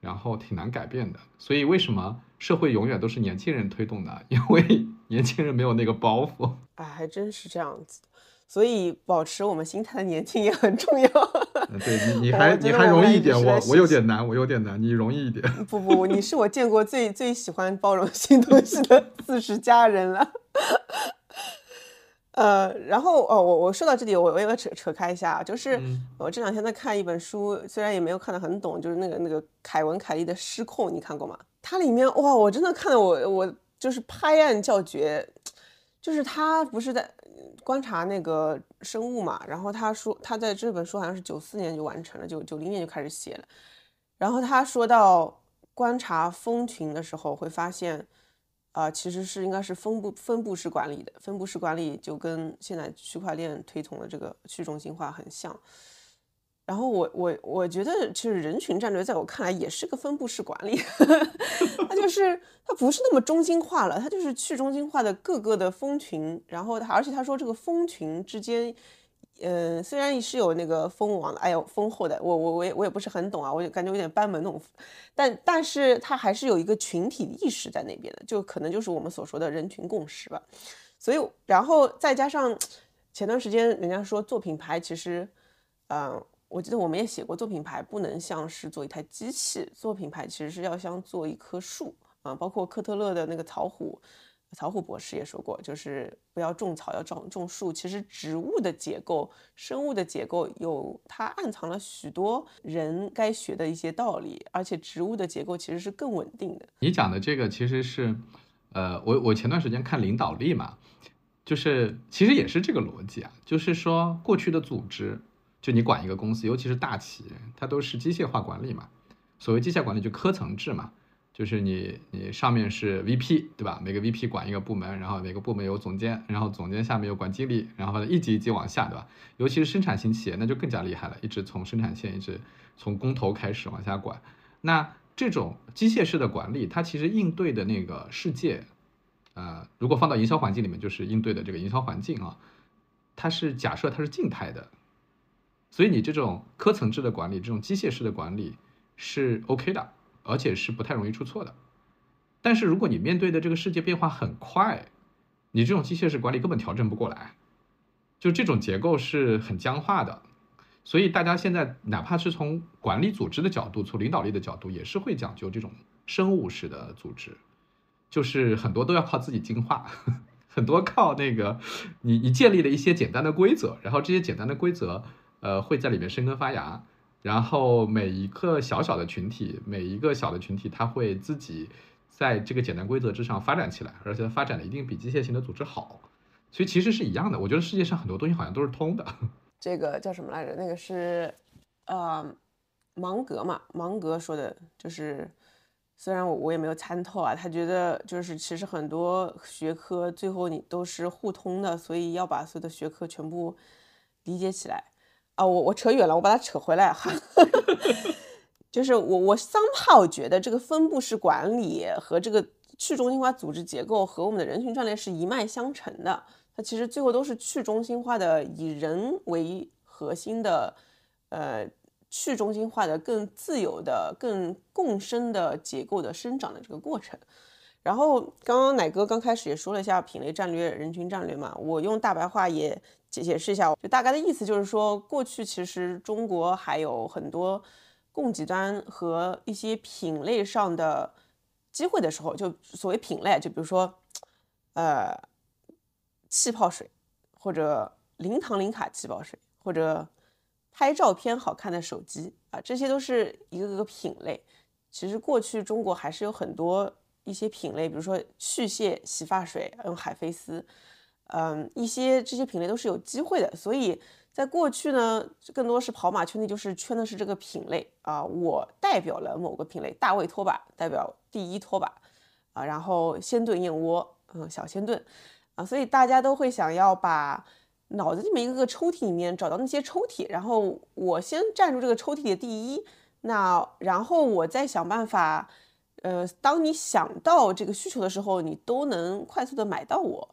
[0.00, 4.24] 然后挺难改变的，所以为什么社会永远都是年轻人推动的？
[4.30, 6.54] 因为年轻人没有那个包袱。
[6.76, 8.00] 哎，还真是这样子。
[8.48, 11.08] 所以保持我们心态的年轻也很重要。
[11.78, 15.42] 对你，你还你还容易一点，我我有点难，我有点难，你容易一点。
[15.66, 20.32] 不不，你是我见过最最喜欢包容新东西的四十佳人了。
[22.32, 25.78] 呃，然后哦，我我说到这里，我我要扯扯开一下，就是
[26.16, 31.38] 我这两天在看一本书，虽然也没有看得很懂，就是那个那个凯文凯利的《失控》，你看过吗？
[31.60, 35.28] 它里面哇，我真的看的我我就是拍案叫绝，
[36.00, 37.10] 就是他不是在
[37.62, 43.44] 观察那个生物嘛，然后他说他在这本书好像是九四年就完成了，九九零年就开始写了，
[44.18, 45.42] 然后他说到
[45.74, 48.06] 观察蜂群的时候会发现。
[48.72, 55.58] 啊，其实是应该是分布分布式管理的，分布式管理就跟现在区块链推崇的这个去中心化很像。
[56.70, 60.80] 然后我我我觉得，其实人群战略在我看来也是个分布式管理，
[61.88, 68.72] 它就是它不是那么中心化了，它就是去中心化的各个的蜂群，然后它而且他说这个蜂群之间。
[69.42, 74.66] 嗯，虽然是有那个蜂王的，哎呦，蜂后的，我我我也我也不是很懂啊，我就感觉有点班门弄斧，
[75.14, 80.42] 但但是它还是有一个群体意识在那边的，就可能就是我们所说的人群共识吧。
[80.98, 82.54] 所以，然后再加上
[83.14, 85.26] 前段时间人家说做品牌，其实，
[85.88, 93.98] 嗯，我记得我们也写过，做品牌不能像是做一台机器，做品牌其实是要像做一棵树啊，包括科特勒的那个草虎。
[94.56, 97.72] 曹虎博士也说过，就是不要种草，要种种树。
[97.72, 106.66] 其实植物的结构、生物的结构有它暗藏了许多人该学的一些道理，而且植物的结构其实是更稳定的。
[106.80, 108.12] 你讲的这个其实是，
[108.72, 110.76] 呃，我我前段时间看领导力嘛，
[111.44, 115.16] 就是其实也是这个逻辑啊，就是说过去的组织，
[115.60, 118.88] 就你管一个公司，尤其是大企业，它都是机械化管理嘛。
[119.38, 120.92] 所谓机械管理就科层制嘛，
[121.32, 123.80] 就是你你上面是 VP 对吧？
[123.82, 129.06] 每个 VP 管一个部门，然后每个部门有总监，然后总监下面有管经理，然后一级一级往下对吧？
[129.38, 132.40] 尤其是生产型企业，那就更加厉害了，一直从生产线一直
[132.76, 134.20] 从工头开始往下管。
[134.60, 138.64] 那这种机械式的管理，它其实应对的那个世界。
[139.34, 142.36] 呃，如果放到营销环境里面，就是应对的这个营销环境啊，
[143.16, 144.68] 它是假设它是静态的，
[145.70, 148.56] 所以你这种科层制的管理，这种机械式的管理
[148.96, 149.92] 是 OK 的，
[150.24, 151.54] 而且是不太容易出错的。
[152.42, 154.86] 但是如果你面对的这个世界变化很快，
[155.52, 157.34] 你这种机械式管理根本调整不过来，
[158.18, 160.22] 就这种结构是很僵化的。
[160.82, 165.70] 所以大家现在哪怕是从管理组织的角度，从领导力的角度，也是会讲究这种
[166.06, 167.36] 生物式的组织。
[168.08, 169.86] 就是很多都要靠自己进化，
[170.48, 171.60] 很多靠那个
[172.00, 175.04] 你你建立了一些简单的规则，然后这些简单的规则，
[175.40, 176.82] 呃，会在里面生根发芽，
[177.22, 181.68] 然后每一个小小的群体，每一个小的群体，它会自己
[182.08, 186.00] 在这个简单规则之上发展起来，而且发展的一定比机械型的组织好，
[186.50, 187.38] 所以其实是一样的。
[187.38, 189.04] 我觉得世界上很多东西好像都是通的。
[189.60, 190.54] 这个叫什么来着？
[190.56, 191.34] 那个是
[191.86, 192.34] 呃
[192.94, 193.60] 芒格嘛？
[193.74, 195.30] 芒格说的就是。
[196.02, 203.54] 虽然我我也没有参透啊，他觉得就是其实很多学科最后你都是互通的，所以要把所有的学科全部
[204.24, 204.82] 理解起来
[205.40, 205.46] 啊。
[205.46, 207.10] 我我扯远了，我把它扯回来哈。
[208.70, 212.46] 就是我我桑浩觉得这个分布式管理和这个
[212.78, 216.22] 去中心化组织结构和我们的人群战略是一脉相承的，
[216.54, 220.74] 它其实最后都是去中心化的，以人为核心的，
[221.30, 221.68] 呃。
[222.12, 227.16] 去中心化的、更自由的、更共生的结构的生长的这个过程。
[227.84, 237.62] 然后，刚刚奶哥刚开始也说了一下品类战略、人群战略嘛，我用大白话也解解释一下，就大概的意思就是说，过去其实中国还有很多
[238.12, 241.12] 供给端和一些品类上的
[241.72, 243.92] 机会的时候，就所谓品类，就比如说，
[244.74, 245.14] 呃，
[246.28, 246.90] 气泡水，
[247.34, 250.08] 或者零糖零卡气泡水，或者。
[250.72, 254.40] 拍照片好看的手机啊，这些都是一个个品类。
[254.88, 256.90] 其实过去中国还是有很多
[257.24, 260.64] 一些品类，比如说去屑洗发水用海飞丝，
[261.32, 263.50] 嗯，一些这些品类都是有机会的。
[263.56, 264.00] 所以
[264.32, 268.24] 在过去呢，更多是跑马圈地，就是圈的是这个品类啊。
[268.24, 271.92] 我代表了某个品类，大卫拖把代表第一拖把
[272.52, 275.04] 啊，然后鲜炖燕窝，嗯，小鲜炖
[275.54, 277.44] 啊，所以大家都会想要把。
[277.92, 282.86] 脑子里面一个个抽屉里面找到那些抽屉，然后我先占住这个抽屉的第一，
[283.22, 285.50] 那然后我再想办法，
[286.02, 290.32] 呃，当你想到这个需求的时候，你都能快速的买到我，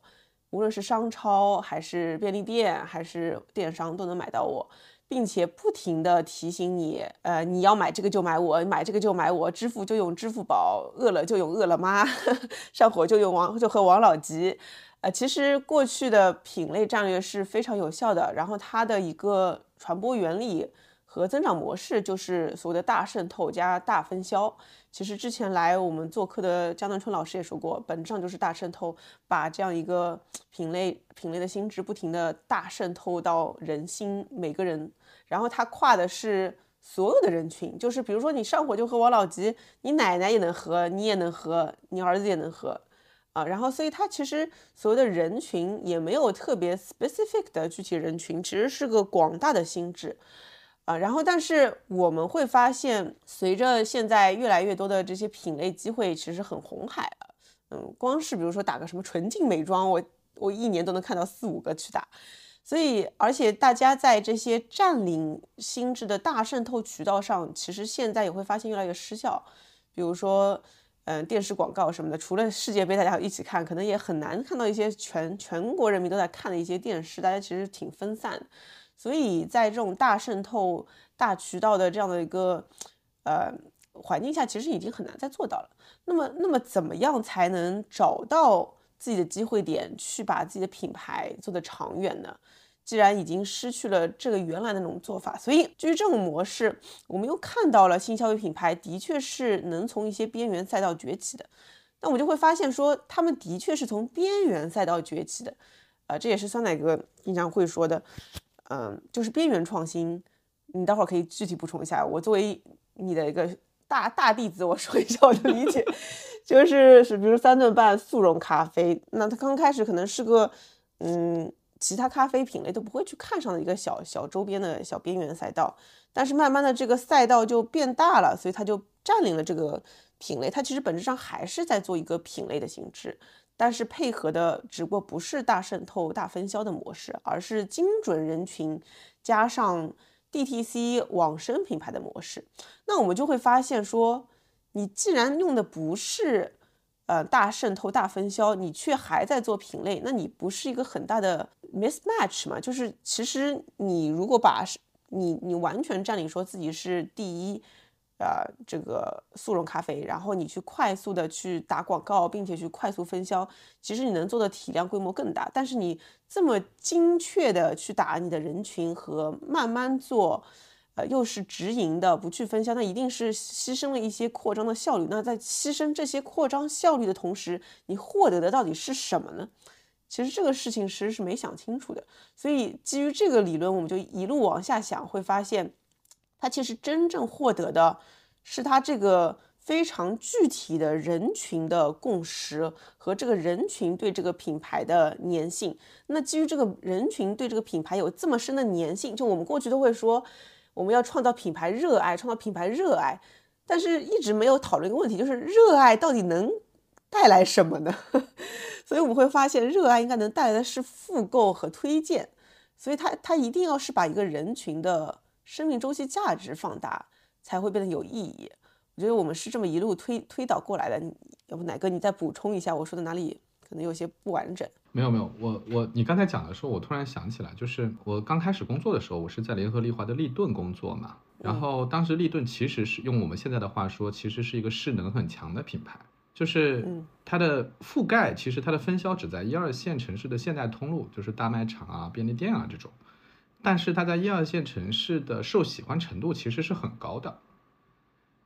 [0.51, 4.65] 无论是商超还是便利店还是电商都能买到我，
[5.07, 12.05] 并且不停的提醒你，呃，你要买这个就买我，买这个就买我，支付就用支付宝，饿了就用饿了么，
[12.71, 14.57] 上火就用王就喝王老吉。
[15.01, 20.71] 呃，其实过去的品类战略是非常有效的，然后它的一个传播原理
[21.05, 24.55] 和增长模式就是所谓的大渗透加大分销。
[24.97, 34.91] 其实之前来我们做客的江南春老师也说过，本质上就是大渗透，把这样一个品类品类的心智不停的大渗透到人心每个人，
[35.27, 42.81] 然后它跨的是所有的人群，就是比如说你上火就喝王老吉，你奶奶也能喝，你也能喝，你儿子也能喝。
[43.33, 50.17] 啊，然后，所以它其实所谓的人群也没有特别 specific 的具体人群，其实是个广大的心智，
[50.87, 57.35] 啊，然后，但是我们会发现，随着现在越来越多的这些品类机会，其实很红海了，
[57.71, 60.01] 嗯，光是比如说打个什么纯净美妆，我
[60.35, 62.07] 我一年都能看到四五个去打，
[62.63, 69.43] 所以，而且大家在这些占领心智的大渗透渠道上，其实现在也会发现越来越失效，
[69.93, 70.63] 比如说。
[71.09, 78.37] 嗯，电视广告什么的，除了世界杯大家一起看，可能也很难看到一些全全国人民都在看的一些电视，大家其实挺分散。
[78.97, 82.67] 所以在这种大渗透、大渠道的这样的一个
[83.23, 83.53] 呃
[83.93, 85.69] 环境下，其实已经很难再做到了。
[86.05, 92.35] 那么，那么怎么样才能找到自己的机会点，去把自己的品牌做得长远呢？
[92.83, 101.45] 既然已经失去了这个原来的那种做法，所以基于这种模式，我们又看到了新消费品牌的确是能从一些边缘赛道崛起的。
[101.99, 105.53] 那我们就会发现说，他们的确是从边缘赛道崛起的。
[106.05, 108.01] 啊，这也是酸奶哥经常会说的，
[108.69, 110.23] 嗯，就是边缘创新。
[110.73, 112.05] 你待会儿可以具体补充一下。
[112.05, 112.61] 我作为
[112.95, 113.49] 你的一个
[113.87, 115.85] 大大弟子，我说一下我的理解，
[116.45, 120.51] 就是是比如三顿半速溶咖啡，那它刚开始可能是个。
[120.99, 125.77] 嗯，其他咖啡品类都不会去看上的一个小小周边的小边缘赛道。
[126.11, 129.83] 但是慢慢的这个赛道就变大了，所以它就占领了这个
[130.17, 130.49] 品类。
[130.49, 133.19] 它其实本质上还是在做一个品类的形式，
[133.57, 138.79] 但是配合的只不过不是大渗透、大分销的模式，而是精准人群
[139.23, 139.91] 加上
[140.31, 142.45] DTC 网生品牌的模式。
[142.85, 144.27] 那我们就会发现说，
[144.73, 146.57] 你既然用的不是
[147.07, 152.59] 呃大渗透、大分销，你却还在做品类，那你不是一个很大的 mismatch 嘛？
[152.59, 154.63] 就是其实你如果把
[155.09, 157.63] 你你完全占领说自己是第一，
[158.19, 163.47] 呃，这个速溶咖啡，然后你去快速的去打广告，并且去快速分销，
[163.81, 165.49] 其实你能做的体量规模更大。
[165.53, 170.43] 但是你这么精确的去打你的人群和慢慢做，
[170.95, 175.07] 呃，又是直营的，不去分销，那一定是牺牲了一些扩张的效率。
[175.09, 179.47] 那在牺牲这些扩张效率的同时，你获得的到底是什么呢？
[180.09, 182.01] 其实这个事情其实是没想清楚的，
[182.33, 185.73] 所以基于这个理论，我们就一路往下想，会发现，
[186.39, 187.97] 他其实真正获得的
[188.43, 195.77] 是他这个非常具体的人群的共识和这个人群对这个品牌的粘性。
[196.07, 200.23] 那基于这个人群对这个品牌有这么深的粘性，就我们过去都会说，
[200.73, 203.19] 我们要创造品牌热爱，创造品牌热爱，
[203.65, 206.49] 但是一直没有讨论一个问题，就是热爱到底能
[207.09, 207.93] 带来什么呢？
[208.85, 212.29] 所以我们会发现，热爱应该能带来的是复购和推荐，
[212.77, 217.05] 所以它它一定要是把一个人群的生命周期价值放大，
[217.41, 218.51] 才会变得有意义。
[218.95, 221.01] 我觉得我们是这么一路推推导过来的。
[221.47, 224.67] 要不奶哥你再补充一下，我说的哪里可能有些不完整？
[224.91, 235.97] 没有没有，我我你刚才讲的时候，我突然想起来，就是我刚开始工作的时候，我是在联合利华的利顿工作嘛，然后当时利顿其实是用我们现在的话说，其实是一个势能很强的品牌。
[236.33, 236.85] 就是
[237.23, 242.91] 它的覆盖，其实它的分销只在一二线城市的现代通路，就是大卖场啊、便利店啊这种。
[243.61, 247.39] 但是它在一二线城市的受喜欢程度其实是很高的。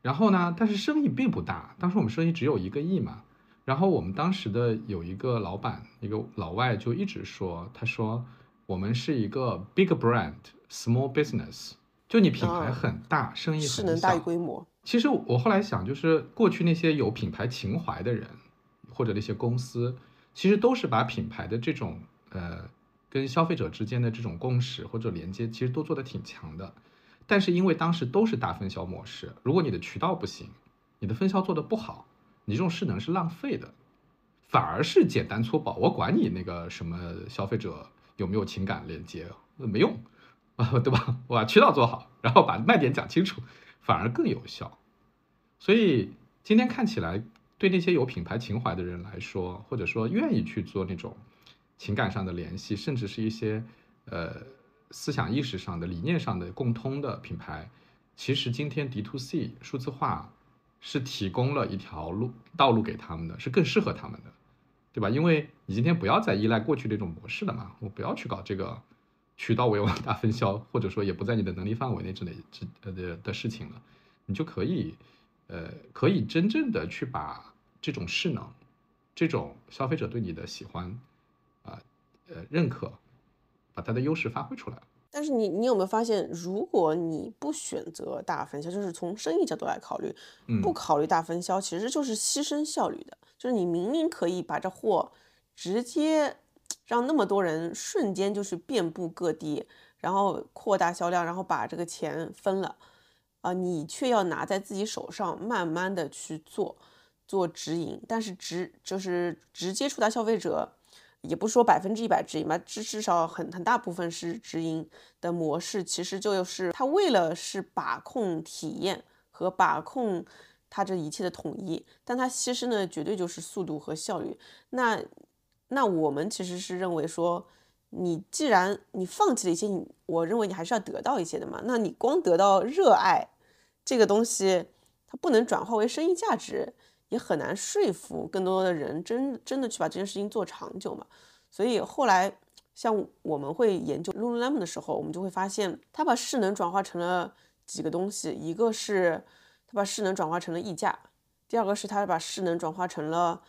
[0.01, 3.23] 然后呢，但是生意并不大，当时我们生意只有一个亿嘛。
[3.63, 8.25] 然后我们当时的有一个老板，一个老外就一直说，他说
[8.65, 10.33] 我们是一个 big brand
[10.69, 11.73] small business，
[12.09, 14.65] 就你品牌很大，生意很小，势能大于规模。
[14.83, 18.27] 其实我后来想，就是过去那些有品牌情怀的人，
[18.91, 19.95] 或者那些公司，
[20.33, 21.99] 其实都是把品牌的这种
[22.31, 22.67] 呃
[23.11, 26.73] 跟消费者之间的这种共识或者连接，其实都做得挺强的。
[27.27, 30.49] 但是因为当时都是大分销模式，如果你的渠道不行，
[30.97, 32.07] 你的分销做得不好，
[32.45, 33.73] 你这种势能是浪费的，
[34.47, 35.75] 反而是简单粗暴。
[35.75, 36.97] 我管你那个什么
[37.29, 40.01] 消费者有没有情感连接，没用
[40.55, 41.17] 啊，对吧？
[41.27, 43.41] 我把渠道做好，然后把卖点讲清楚。
[43.83, 44.77] 反而更有效，
[45.57, 46.11] 所以
[46.43, 47.23] 今天看起来，
[47.57, 51.17] 对那些有品牌情怀的人来说，或者说愿意去做那种
[51.81, 53.63] 情感上的联系，甚至是一些
[54.05, 54.35] 呃
[54.91, 57.67] 思想意识上的理念上的共通的品牌，
[58.15, 60.31] 其实今天 D to C 数字化
[60.79, 64.31] 是提供了一条路道路给他们的，是更适合他们的，
[64.93, 65.09] 对吧？
[65.09, 68.79] 因为你今天不要再依赖过去那种模式了嘛，我不要去搞这个。
[69.37, 73.81] 渠道为王大分销，或者说也不在你的能力范围内之内之呃的的事情了，
[74.27, 74.93] 你就可以，
[75.47, 78.47] 呃，可以真正的去把这种势能，
[79.15, 80.95] 这种消费者对你的喜欢，
[82.33, 82.91] 呃，认可，
[83.73, 84.77] 把它的优势发挥出来。
[85.09, 90.15] 但是你你有没有发现，如果你不选择大分销，就是从生意角度来考虑，
[90.63, 93.17] 不考虑大分销，其实就是牺牲效率的。
[93.37, 95.11] 就是你明明可以把这货
[95.55, 96.37] 直接。
[96.85, 99.65] 让那么多人瞬间就是遍布各地，
[99.99, 102.75] 然后扩大销量，然后把这个钱分了，
[103.39, 106.75] 啊，你却要拿在自己手上，慢慢的去做，
[107.25, 110.73] 做直营，但是直就是直接触达消费者，
[111.21, 114.87] 也不说百分之一百直营吧，至至少很很大部分是直营
[115.19, 120.25] 的模式，其实就是他为了是把控体验和把控
[120.69, 124.37] 他这一切的统一，但他牺牲的绝对就是速度和效率，
[124.69, 125.03] 那。
[125.73, 127.47] 那我们其实是认为说，
[127.91, 131.61] 你既然你放弃了一些，你我认为你还是要得到一些的嘛。
[131.63, 133.29] 那你光得到热爱
[133.85, 134.65] 这个东西，
[135.07, 136.73] 它不能转化为生意价值，
[137.11, 141.05] 也很难说服更多的人真真的去把这件事情做长久嘛。
[141.51, 142.35] 所以后来
[142.73, 147.31] 像我们会研究 Lululemon 的时候，我们就会发现，它把势能转化成了
[147.65, 149.23] 几个东西，一个是
[149.67, 150.97] 它把势能转化成了溢价，
[151.47, 153.41] 第二个是它把势能转化成了，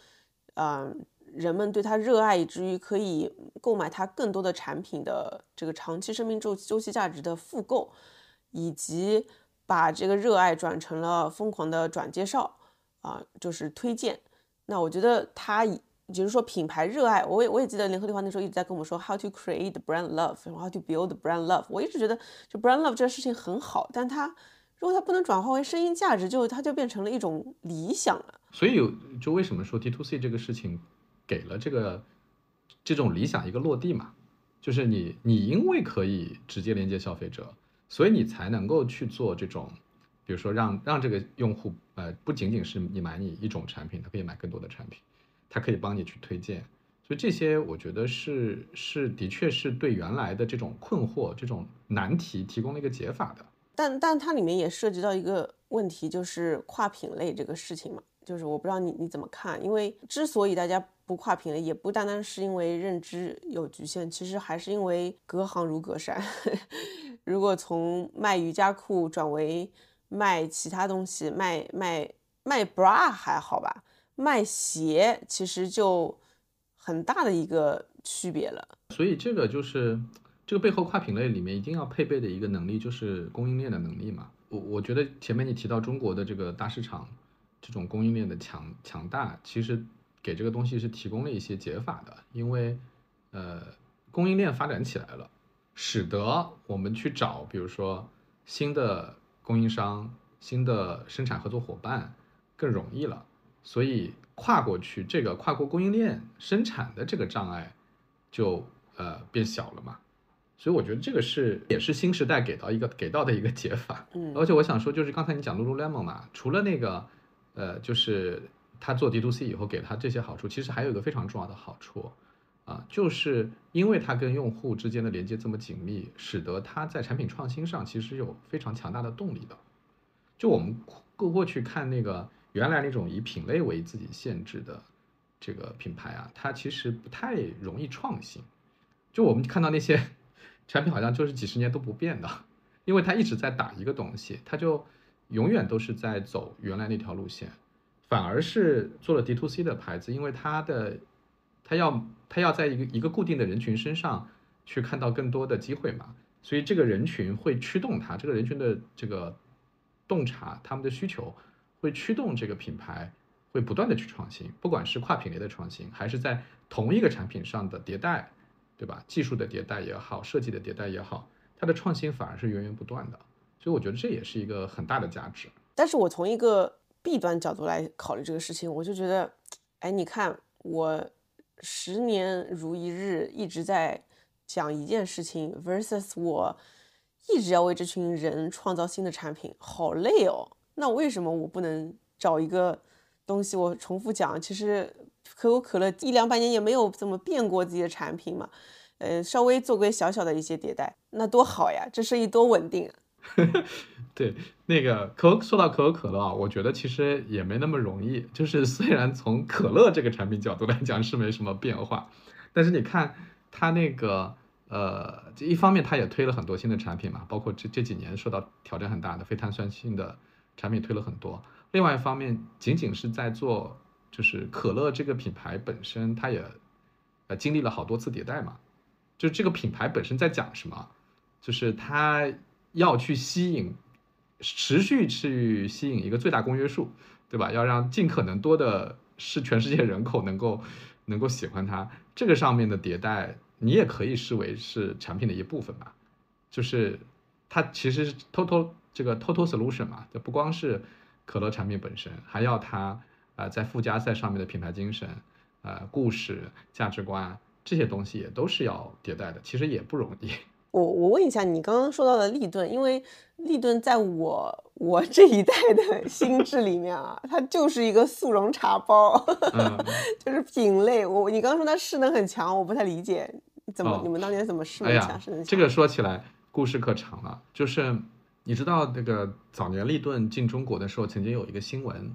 [0.55, 1.05] 嗯。
[1.35, 7.91] 人们对它热爱，以至于可以购买它更多的产品的这个长期生命周期周期价值的复购，
[8.51, 9.27] 以及
[9.65, 12.59] 把这个热爱转成了疯狂的转介绍
[13.03, 14.19] 啊，就是推荐。
[14.67, 15.81] 那我觉得他，也
[16.15, 21.67] 就是说品牌热爱，我也我也记得联合利华那时候一直在跟我们说 how to create brand love，how to build brand love。
[21.69, 24.29] 我一直觉得就 brand love 这个事情很好，但它
[24.79, 28.41] 如果它不能转化为声音价值，就它就变成了一种理想了。
[28.51, 28.79] 所以
[29.21, 30.81] 就为什么说 D to C 这个事情
[31.27, 32.03] 给了这个
[32.85, 34.13] 这种理想一个落地嘛？
[34.61, 37.53] 就是你你因为可以直接连接消费者，
[37.89, 39.69] 所以你才能够去做这种，
[40.27, 45.01] 比如说让让这个用户呃不仅仅是你买你一种产品，他可以买更多的产品。
[45.55, 46.65] 他可以帮你去推荐，
[47.07, 53.45] 所以这些我觉得是是的确是对原来的这种困惑、这种难题提供了一个解法的。
[53.75, 59.63] 但但它里面也涉及到一个问题，就是跨品类这个事情嘛，就是我不知道你你怎么看？
[59.63, 66.19] 因为之所以大家不跨品类，也不单单是因为认知有局限，其实还是因为隔行如隔山。
[67.25, 69.71] 如果从卖瑜伽裤转为
[70.13, 72.09] 卖其他东西，卖卖
[72.45, 73.83] 卖 bra 还好吧？
[74.15, 76.19] 卖鞋其实就
[76.77, 79.99] 很大的一个区别了，所以这个就是
[80.47, 84.31] 这个背后跨品类里面一定要配备的一个能力，就是供应链的能力嘛。
[84.51, 87.09] 我我觉得前面你提到中国的这个大市场，
[87.63, 89.83] 这种供应链的强强大，其实
[90.23, 92.79] 给这个东西是提供了一些解法的，因为
[93.31, 93.63] 呃
[94.11, 95.31] 供应链发展起来了，
[95.75, 98.07] 使得我们去找比如说
[98.45, 102.15] 新的供应商、新的生产合作伙伴
[102.57, 103.25] 更容易了。
[103.63, 107.75] 所以跨过去，这个跨过供应链生产的这个障碍，
[108.31, 108.67] 就
[108.97, 109.99] 呃变小了嘛。
[110.57, 114.07] 所以我觉得这个是也是新时代给到一个给到的一个解法。
[114.15, 117.05] 嗯，而且我想说，就是刚才你讲 Lululemon 嘛，除了那个
[117.55, 118.43] 呃，就是
[118.79, 122.11] 他做 D to C 以后给他这些好处，其实还有一个非常重要的好处
[122.65, 129.57] 啊，就是因为它跟用户之间的连接这么紧密，使得它在产品创新上其实有非常强大的动力的。
[130.39, 130.77] 就我们
[131.17, 132.29] 过过去看那个。
[132.55, 134.83] 原来那种以品类为自己限制的
[135.41, 138.43] 这个品牌啊，它其实不太容易创新。
[139.11, 139.99] 就我们看到那些
[140.69, 142.29] 产品，好像就是几十年都不变的，
[142.85, 144.85] 因为它一直在打一个东西，它就
[145.29, 147.51] 永远都是在走原来那条路线。
[148.11, 150.99] 反而是做了 D to C 的牌子，因为它的
[151.73, 154.29] 他要他要在一个一个固定的人群身上
[154.67, 159.35] 去看到更多的机会嘛，所以这个人群会驱动他，这个人群的这个
[160.07, 161.35] 洞察，他们的需求。
[161.81, 163.13] 会驱动这个品牌
[163.51, 168.31] 会不断的去创新，不管是跨品类的创新，还是在同一个产品上的迭代，
[168.77, 169.03] 对吧？
[169.09, 173.19] 技术的迭代也好，设计的迭代也好，它的创新反而是源源不断的。
[173.59, 175.49] 所以我觉得这也是一个很大的价值。
[175.75, 179.33] 但是我从一个弊端角度来考虑这个事情，我就觉得，
[179.81, 181.11] 哎，你看我
[181.63, 184.03] 十年如一日一直在
[184.47, 186.57] 讲一件事情，versus 我
[187.29, 190.57] 一直要为这群人创造新的产品，好累哦。
[190.75, 192.83] 那为什么我不能找一个
[193.25, 193.57] 东西？
[193.57, 194.93] 我重复讲，其实
[195.37, 198.51] 可口可乐一两百年也没有怎么变过自己的产品嘛，
[198.99, 202.95] 呃，稍微做个小小的一些迭代，那多好呀，这生意多稳定啊。
[204.15, 204.35] 对，
[204.67, 208.27] 那个可说到可口可乐啊，我觉得其实也没那么容易。
[208.33, 212.09] 就是 虽然从可乐这个产品角度来讲是没什么变化，
[212.53, 213.15] 但是你看
[213.51, 214.35] 它那个
[214.69, 220.19] 呃，一方面它也推了很多新的产品嘛，包括这这几年受到挑战很大的非碳酸性的。
[220.55, 226.45] 产品推了很多，另外一方面，仅仅是在做，就是可乐这个品牌本身，它也，
[227.29, 228.59] 呃，经历了好多次迭代嘛。
[229.17, 230.91] 就这个品牌本身在讲什么，
[231.41, 232.31] 就是它
[232.73, 233.75] 要去吸引，
[234.41, 236.91] 持续去吸引一个最大公约数，
[237.31, 237.53] 对吧？
[237.53, 240.61] 要让尽可能多的是全世界人口能够
[241.07, 241.91] 能够喜欢它。
[242.15, 245.95] 这个上面的迭代，你也可以视为是产品的一部分吧。
[246.51, 247.01] 就是
[247.49, 248.75] 它其实是偷偷。
[248.95, 250.83] 这个 total solution 嘛，就不光是
[251.25, 253.01] 可乐产品本身，还要它
[253.37, 255.09] 呃在附加在上面的品牌精神、
[255.63, 260.31] 呃故事、价值观这些东西也都是要迭代的，其实也不容易。
[260.73, 263.01] 我我问一下，你刚刚说到的立顿，因为
[263.37, 269.17] 立顿在我我这一代的心智里面啊，它就是一个速溶茶包，
[270.19, 271.07] 就是品类。
[271.07, 273.33] 我你刚刚说它势能很强，我不太理解，
[273.73, 275.21] 怎么你们当年怎么势能强？
[275.21, 275.45] 势能强？
[275.47, 277.97] 这个说起来故事可长了，就是。
[278.45, 282.13] 你知道那个早年立顿进中国的时候，曾经有一个新闻，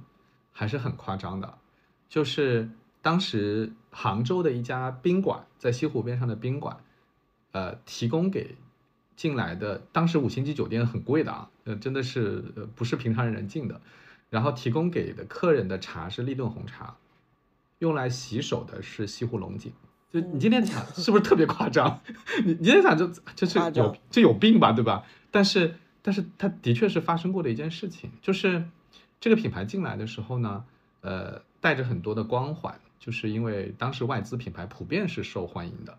[0.52, 1.58] 还是很夸张的，
[2.10, 2.70] 就是
[3.02, 6.76] 当时杭州的一家宾馆，在西湖边上的宾馆，
[7.52, 8.56] 呃，提供给
[9.16, 13.82] 进来的，当时五星级酒店很贵的啊，呃，真的是呃不是平常人进的，
[14.30, 16.96] 然后提供给的客人的茶是立顿红茶，
[17.80, 19.72] 用来洗手的是西湖龙井，
[20.12, 22.02] 就你今天想是不是特别夸张？
[22.46, 25.04] 你你今天想就就是有就有病吧，对吧？
[25.32, 25.76] 但是。
[26.04, 28.64] 但是它的确是发生过的一件事情，就是
[29.20, 30.64] 这个品牌进来的时候呢，
[31.02, 35.98] 呃，带着很多的光环，就是因为当时外资品牌普遍是受欢迎的，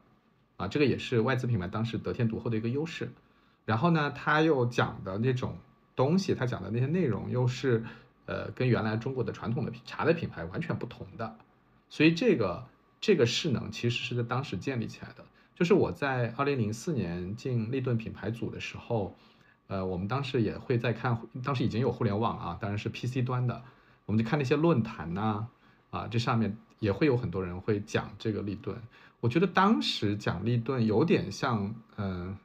[0.59, 3.11] 啊，这个也是外资品牌当时得天独厚的一个优势。
[3.65, 5.57] 然后呢，他又讲的那种
[5.97, 7.85] 东西，他讲的那些内容又是，
[8.27, 11.37] 呃，跟原来中国的传统的茶的品牌完全不同的，
[11.89, 12.67] 所以这个
[13.01, 15.25] 这个势能其实是在当时建立起来的。
[15.55, 19.17] 就是我在二零零四年进立顿品牌组的时候，
[19.67, 23.63] 呃，我们当时也会在看，当时已经有互联网啊，当然是 PC 端的，
[24.07, 25.47] 我们就看那些论坛呐，
[25.91, 28.77] 啊，这上面也会有很多人会讲这个立顿。
[29.21, 32.37] 我觉得当时讲立顿有点像，嗯，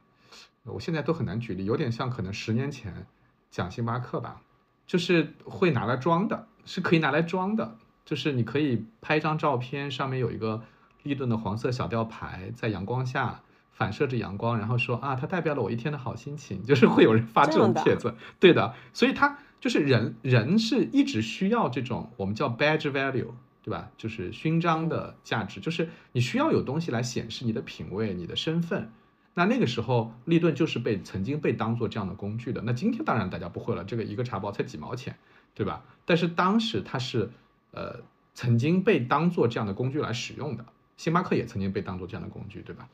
[0.64, 3.06] 我现在都很难举例，有点像可能十年前
[3.50, 4.40] 讲星巴克吧，
[4.86, 10.62] 就是会拿来装的，是可以拿来装的，就是你可以拍一张照片，上面有一个。
[11.04, 23.32] 立顿的黄色小吊牌在阳光下反射着阳光，然后说啊，它代表了我一天的好心情， 就是会有人发这种帖子，对的，所以它就是人人是一直需要这种我们叫 badge value，
[23.64, 23.90] 对吧？
[23.96, 28.92] 就是勋章的价值，就是你需要有东西来显示你的品味、你的身份。
[29.32, 32.60] 那那个时候，利顿就是被曾经被当做这样的工具的。
[32.60, 35.16] 那今天当然大家不会了，这个一个茶包才几毛钱，
[35.54, 35.82] 对吧？
[36.04, 37.30] 但是当时它是
[37.70, 38.00] 呃
[38.34, 40.66] 曾经被当做这样的工具来使用的。
[40.98, 42.86] 星巴克也曾经被当做这样的工具，对吧？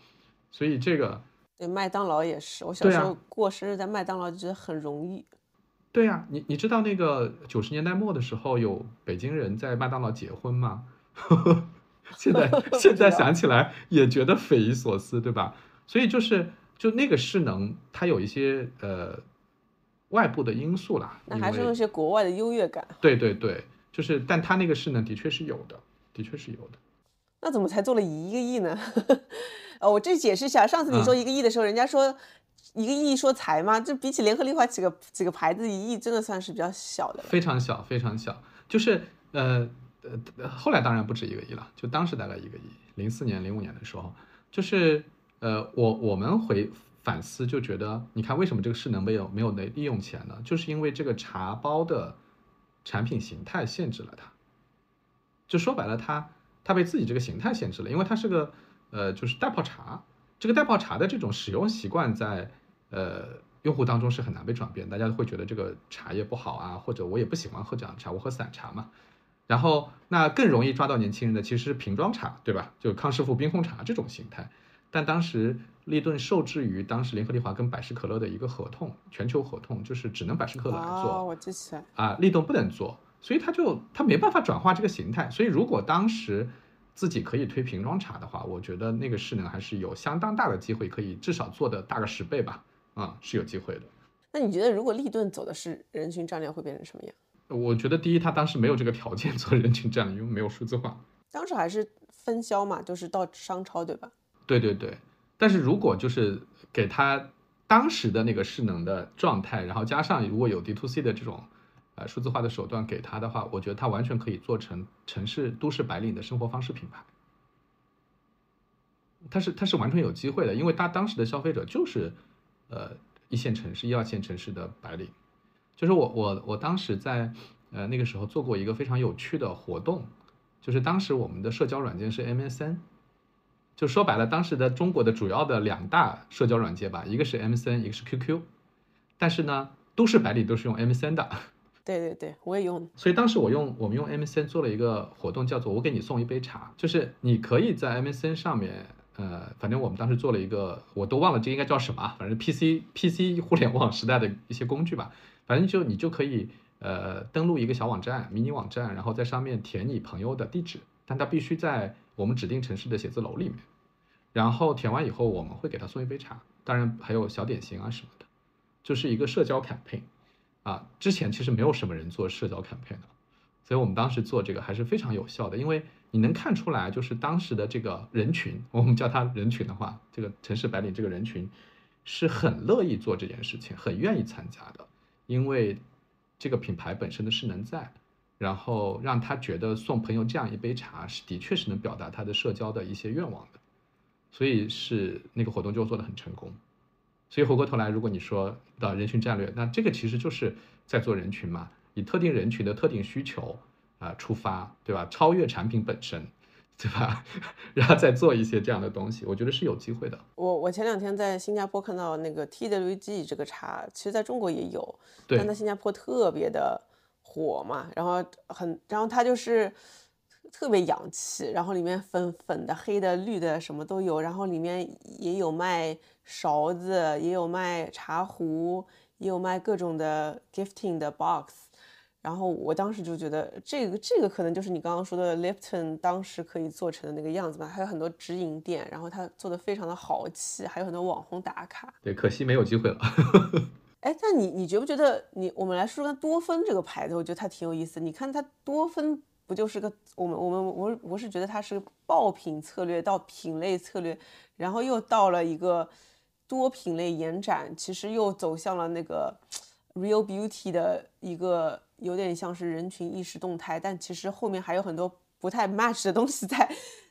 [0.52, 1.20] 所以这个
[1.58, 5.24] 对麦当劳也是，我小时候过生日在麦当劳就觉得很容易。
[5.92, 10.84] 对呀，你你知道那个九十年代末的时候有北京人在麦当劳结婚吗？
[12.16, 15.54] 现在 现在想起来也觉得匪夷所思，对吧？
[15.86, 19.18] 所以就是就那个势能，它有一些呃
[20.10, 21.20] 外部的因素啦。
[21.26, 22.86] 那还是有些国外的优越感。
[23.00, 25.76] 对对对，就是但它那个势能的确是有的，
[26.14, 26.78] 的确是有的。
[27.42, 28.78] 那怎么才做了一个亿呢？
[29.80, 32.14] 呃，我这解释一下，上次你说一个亿的时候，人家说
[32.74, 37.22] 一个亿说财嘛，这比起联合利华几个几个牌子，一亿真的算是比较小的。
[37.24, 38.42] 非常小，非常小。
[38.68, 39.02] 就是
[39.32, 39.68] 呃
[40.36, 42.62] 呃，后来当然不止一个亿了，就当时大概一个亿。
[42.94, 44.12] 零四年、零五年的时候，
[44.50, 45.04] 就是
[45.40, 46.70] 呃，我我们回
[47.02, 50.36] 反思就觉得，你看为什么这个势能没有没有能利用起来呢？
[50.44, 52.16] 就是因为这个茶包的
[52.84, 54.32] 产品形态限制了它。
[55.48, 56.30] 就说白了，它。
[56.62, 58.52] 它被自己这个形态限制了，因为它是个，
[58.90, 60.04] 呃，就是袋泡茶。
[60.38, 62.50] 这个袋泡茶的这种使用习惯，在
[62.90, 63.28] 呃
[63.62, 64.88] 用户当中是很难被转变。
[64.88, 68.90] 大家会觉得这个茶叶不好啊，或者我也不喜欢喝这样的茶，我喝散茶嘛。
[69.46, 72.72] 然后那更容易抓到年轻人的其实是瓶装茶，对吧？
[72.78, 74.50] 就康师傅冰红茶这种形态。
[74.92, 81.24] 但当时立顿受制于当时联合利华跟百事可乐的一个合同，全球合同，就是只能百事可乐来做。
[81.24, 81.84] 我记起来。
[81.94, 82.98] 啊，立顿不能做。
[83.20, 86.48] 所以他就他没办法转化这个形态，所以如果当时
[86.94, 92.64] 自己可以推瓶装茶的话，我觉得那个势能还是有相当大的机会，可以至少做的大个十倍吧，
[92.94, 93.82] 啊，是有机会的。
[94.32, 97.14] 那你觉得如果立顿走的是人群战略，会变成什么样？
[97.48, 101.00] 我觉得第一，他当时没有这个条件 做人群战略，因为没有数字化。
[101.30, 104.10] 当时还是分销嘛，就是到商超，对吧？
[104.46, 104.98] 对对对。
[105.36, 106.40] 但是如果就是
[106.72, 107.30] 给他
[107.66, 111.44] 当时的那个势能的状态，然后加上如果有 D to C 的这种。
[111.96, 117.04] 呃，数字化的手段给他的话，我觉得他完全可以做成城市都市白领的生活方式品牌。
[119.28, 122.14] 他是他是完全有机会的，因为他当时的消费者就是，
[122.70, 122.92] 呃，
[123.28, 125.08] 一线城市、一二线城市的白领。
[125.76, 127.32] 就是我我我当时在
[127.72, 130.04] 呃那个时候做过一个非常有趣的活动，
[130.60, 132.76] 就是当时我们的社交软件是 MSN，
[133.76, 138.40] 就说白了，当时的中国的主要的两大社交软件吧，一个是 MSN，一个是 QQ，
[139.16, 141.28] 但是呢，都市白领都是用 MSN 的。
[141.82, 142.88] 对对对，我也用。
[142.94, 148.86] 所以当时我用我们用 MSN 做了一个活动，叫做“我给你送一杯茶”，就是你可以在 MSN 上面，
[149.20, 155.12] 呃，反正我们当时做了一个，我都忘了这应该叫什么，反正 PC PC 互联网时代的一些工具吧，
[155.46, 156.48] 反正就你就可以
[156.78, 163.58] 呃登录一个小网站、迷你网站，然后在上面填你朋友的地址，但他必须在我们指定城市的写字楼里面，
[164.32, 168.24] 然后填完以后，我们会给他送一杯茶，当然还有小点心啊什么的，
[168.82, 170.00] 就是一个社交 campaign。
[170.62, 173.08] 啊，之前其实没有什么人做社交 campaign 的，
[173.64, 181.48] 所以我们当时做这个还是非常有效的，因为你能看出来，就是当时的这个人群，我们叫他人群的话，这个城市白领这个人群
[182.04, 184.86] 是很乐意做这件事情，很愿意参加的，
[185.26, 185.78] 因为
[186.38, 187.92] 这个品牌本身的势能在，
[188.38, 193.60] 然后让他觉得送朋友这样一杯茶是的确是能表达他的社交的一些愿望的，
[194.32, 196.52] 所以是那个活动就做的很成功。
[197.28, 200.56] 所以回过头来，如果你说到人群战略，那这个其实就是
[200.86, 203.56] 在做人群嘛，以特定人群的特定需求
[204.00, 205.06] 啊出发，对吧？
[205.08, 206.26] 超越产品本身，
[206.76, 207.24] 对吧？
[207.74, 210.18] 然后再做一些这样的东西，我觉得是有机会的。
[210.34, 214.98] 我我前两天在新加坡看到那个 TWG 这个茶，其实在中国也有，
[215.28, 216.80] 但在新加坡特别的
[217.22, 219.72] 火嘛，然后很，然后它就是
[220.50, 224.88] 特别洋气，然后里面粉粉的、黑的、绿的什么都有，然后里面
[225.18, 228.84] 也有卖勺子，也有卖茶壶，
[229.18, 231.69] 也有卖各种的 gifting 的 box。
[232.22, 237.66] 然后我当时就觉得，这个这个可能就是你刚刚说的 Lipton 当时可以做成的那个样子吧。
[237.66, 241.92] 还有很多直营店，然后它做的非常的豪气，还有很多网红打卡。
[242.02, 242.98] 对，可惜没有机会了。
[244.00, 248.00] 哎，但你你觉不觉得，你我们来说说多芬这个牌子，我觉得它挺有意思。
[248.00, 254.18] 你看它多芬不就是个我们我们我我是觉得它是个爆品策略到品类策略，
[254.56, 255.88] 然后又到了一个
[256.46, 259.34] 多品类延展，其实又走向了那个
[260.00, 261.80] Real Beauty 的一个。
[262.00, 266.66] 有点像是人群意识动态，但其实后面还有很多不太 match 的东西在。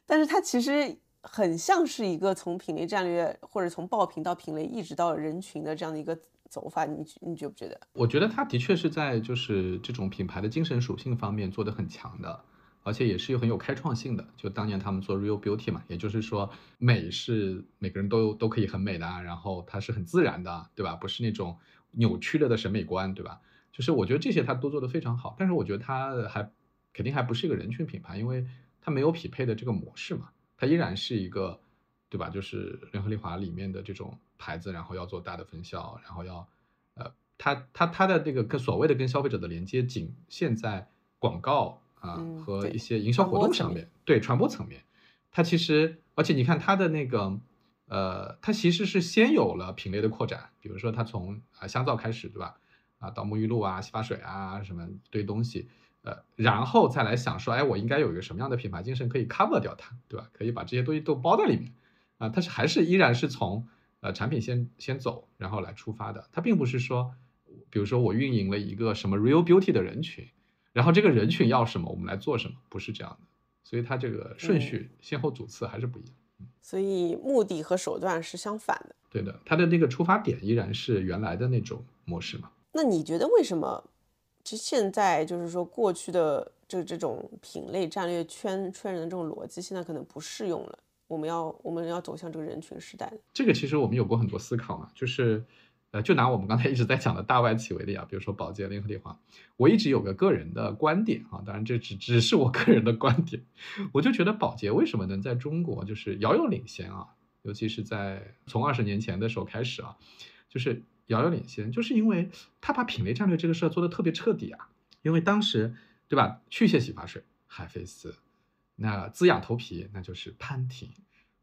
[0.07, 6.17] 但是它其实很像是一个从品类战略，或者从爆品到品类，一直到人群的这样的一个
[6.49, 6.85] 走法。
[6.85, 7.79] 你觉你觉不觉得？
[7.93, 12.43] 我觉得它的确是在就是这种品牌的精神属性方面做得很强的，
[12.81, 14.25] 而且也是有很有开创性的。
[14.35, 20.95] 就当年他们做 Real Beauty 嘛，也就是说美是每个人都都可以很美的，然后它是很自然的，对吧？
[20.95, 21.55] 不是那种
[21.91, 23.41] 扭曲了的审美观，对吧？
[23.71, 26.51] 就是我觉得这些他都做得非常好，但是我觉得他还
[26.91, 28.45] 肯定还不是一个人群品牌，因为
[28.81, 31.59] 它没有匹配的这个模式嘛，它依然是一个，
[32.09, 32.29] 对吧？
[32.29, 36.47] 就是联合利华里面的这种牌子，然后要做大的分销，然后要，
[36.95, 44.83] 呃，它它它的这个跟所谓的跟消费者的连接仅限在广告啊和一些营销活动上面，对传播层面，
[45.31, 47.39] 它其实而且你看它的那个，
[47.89, 52.55] 呃，它其实是先有了品类的扩展，比如说它从啊香皂开始，对吧？
[52.99, 55.69] 啊，到沐浴露啊、洗发水啊什么堆东西，
[56.03, 60.29] 呃，然后再来想说，哎，我应该有一个什么样的品牌精神可以 cover 掉它，对吧？
[60.33, 61.73] 可以把这些东西都包在里面，
[62.17, 63.67] 啊，它是还是依然是从
[64.01, 66.29] 呃产品先先走，然后来出发的。
[66.31, 67.15] 它并不是说，
[67.69, 70.27] 比如说我运营了一个什么 real beauty 的人群，
[70.73, 73.27] 然后这个人群要什么，我们来做什么，不是这样的。
[73.63, 76.13] 所以它这个顺序先后主次还是不一样。
[76.61, 78.95] 所以目的和手段是相反的。
[79.09, 82.51] 对的，它的那个出发点依然是原来的那种模式嘛。
[82.71, 83.83] 那你觉得为什么？
[84.43, 90.79] 其实现在就是说，过去的这这种品类战略圈圈人的这种逻辑，现在可能不适用了。
[91.07, 93.11] 我们要我们要走向这个人群时代。
[93.33, 95.43] 这个其实我们有过很多思考嘛，就是，
[95.91, 99.19] 呃，就拿我们刚才一直在讲的大外企为例啊，比如说宝洁、联合利华，
[99.57, 103.43] 我一直有个个人的观点啊，当然这只只是我个人的观点，
[103.93, 107.07] 我就觉得宝洁为什么能在中国就是遥遥领先啊？
[107.43, 109.97] 尤其是在从二十年前的时候开始啊，
[110.49, 110.83] 就是。
[111.09, 112.29] 遥遥领先，就是因为
[112.61, 114.69] 他把品类战略这个事儿做的特别彻底啊。
[115.01, 115.73] 因为当时，
[116.07, 116.39] 对吧？
[116.51, 118.13] 去屑洗发水海飞丝，
[118.75, 120.91] 那滋养头皮那就是潘婷，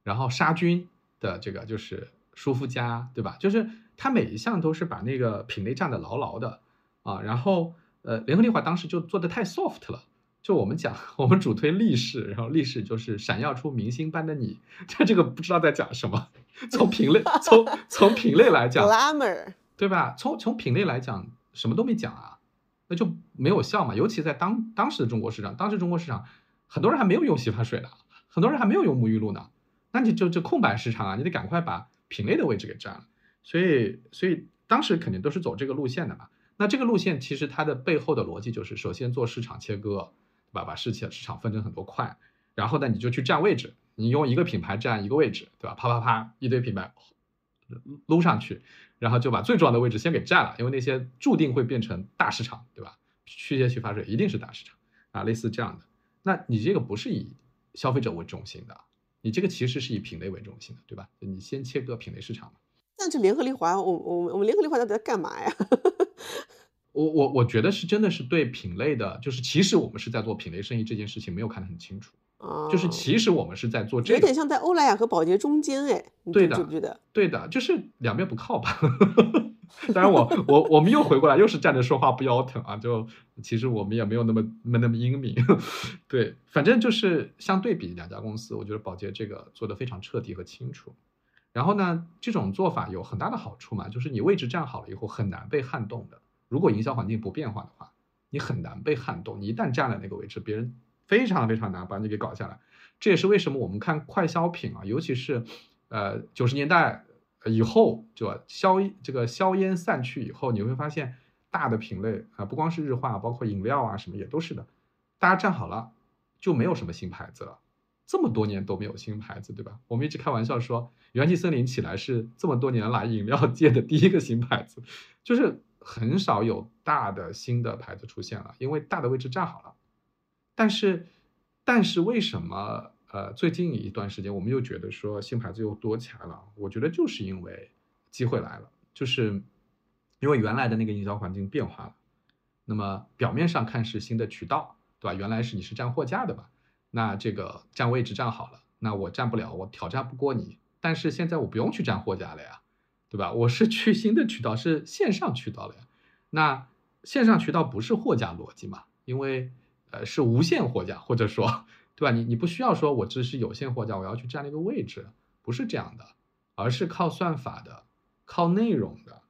[0.04, 0.86] 然后杀菌
[1.18, 2.06] 的这个就是
[2.36, 3.36] 舒肤佳，对吧？
[3.40, 6.60] 就是它每一项都是把那个品类占得牢牢的
[7.02, 7.20] 啊。
[7.22, 10.04] 然后，呃，联合利华当时就做的太 soft 了。
[10.42, 16.28] 就我们讲， 我们主推力士，然后力士就是闪耀出明星般的你，他这个不知道在讲什么。
[16.70, 20.14] 从品类，从从品类来讲，glamour，对吧？
[20.16, 22.38] 从从品类来讲，什么都没讲啊，
[22.86, 23.94] 那就没有效嘛。
[23.94, 26.24] 尤其在当当时的中国市场，当时中国市场
[26.68, 27.88] 很多人还没有用洗发水呢，
[28.28, 29.48] 很多人还没有用沐浴露呢，
[29.90, 33.06] 那你就就空白市场啊，你得赶快把品类的位置给占了。
[33.42, 36.28] 所以所以当时肯定都是走这个路线的嘛。
[36.56, 40.12] 那这个路线其实它的背后的逻辑就是，首先做市场切割，
[40.46, 40.64] 对吧？
[40.64, 42.16] 把市场市场分成很多块，
[42.54, 43.74] 然后呢你就去占位置。
[43.94, 45.74] 你用一个品牌占一个位置，对吧？
[45.74, 46.92] 啪啪啪，一堆品牌
[48.06, 48.62] 撸上去，
[48.98, 52.98] 然后就把最重要的位置先给占了，因为那些注定会变成大市场，对吧？
[53.24, 54.76] 去屑洗发水一定是大市场
[55.12, 55.84] 啊，类似这样的。
[56.22, 57.34] 那你这个不是以
[57.74, 58.80] 消费者为中心的，
[59.26, 61.08] 你这个其实是以品类为中心的，对吧？
[61.18, 62.60] 你先切割品类市场嘛。
[62.96, 65.52] 那这联合利华，我我我们联合利华到底在干嘛呀？
[66.92, 72.14] 我我我觉得是真的是对品类的，就是其实我们是在做品类生意这件事情没有看得很清楚。
[72.70, 77.00] 就是其实我们是在做这个，有点像在欧莱雅和宝洁中间，哎，对的？
[77.12, 78.78] 对的，就是两边不靠吧。
[79.94, 82.76] 当然，我我我们又回过来，又是站着说话不腰疼啊。
[82.76, 83.06] 就
[83.42, 85.34] 其实我们也没有那么没那么英明。
[86.08, 90.94] 对，反正就是相对比两家公司，我觉得宝洁这个做的非常彻底和清楚。
[91.52, 96.20] 然后呢，这种做法有很大的好处嘛，就是你位置站好了以后很难被撼动的。
[96.48, 97.92] 如果营销环境不变化的话，
[98.30, 99.40] 你很难被撼动。
[99.40, 100.74] 你一旦站了那个位置，别人。
[101.06, 102.58] 非常非常难把你给搞下来，
[102.98, 105.44] 这也是为什么我们看快消品啊，尤其是，
[105.86, 107.04] 呃九十年代
[107.46, 111.14] 以后就消这个硝烟散去以后，你会发现
[111.50, 114.66] 大的品类啊，不光是日化，包括饮料啊什么也都是的，
[115.18, 115.92] 大家站好了
[116.40, 117.58] 就没有什么新牌子了，
[118.06, 119.78] 这么多年都没有新牌子，对吧？
[119.88, 124.82] 我们一直开玩笑说，元气森林起来是这么多年来饮料界的第一个新牌子，
[125.24, 129.74] 就是很少有大的新的牌子出现了，因为大的位置站好了。
[130.54, 131.06] 但是，
[131.64, 136.42] 但是为什么呃最近一段时间我们又觉得说新牌子又多起来了？
[136.56, 137.70] 我觉得就是因为
[138.10, 139.42] 机会来了，就是
[140.18, 141.94] 因为原来的那个营销环境变化了。
[142.64, 145.14] 那么表面上看是新的渠道，对吧？
[145.14, 146.46] 原来是你是占货架的嘛，
[146.90, 150.58] 那这个占位置占好了，那我占不了，我挑战不过你。
[150.80, 152.62] 但是现在我不用去占货架了呀，
[153.08, 153.32] 对吧？
[153.32, 155.82] 我是去新的渠道，是线上渠道了呀。
[156.30, 156.66] 那
[157.04, 158.82] 线上渠道不是货架逻辑嘛？
[159.04, 159.52] 因为
[159.92, 161.64] 呃是无限货架，或者说
[161.96, 162.14] 对吧？
[162.14, 165.08] 你你不需要说我这是有限货架，我要去占那个位置，
[165.42, 166.06] 不是这样的，
[166.54, 167.84] 而是靠算法的，
[168.24, 169.22] 靠内容的。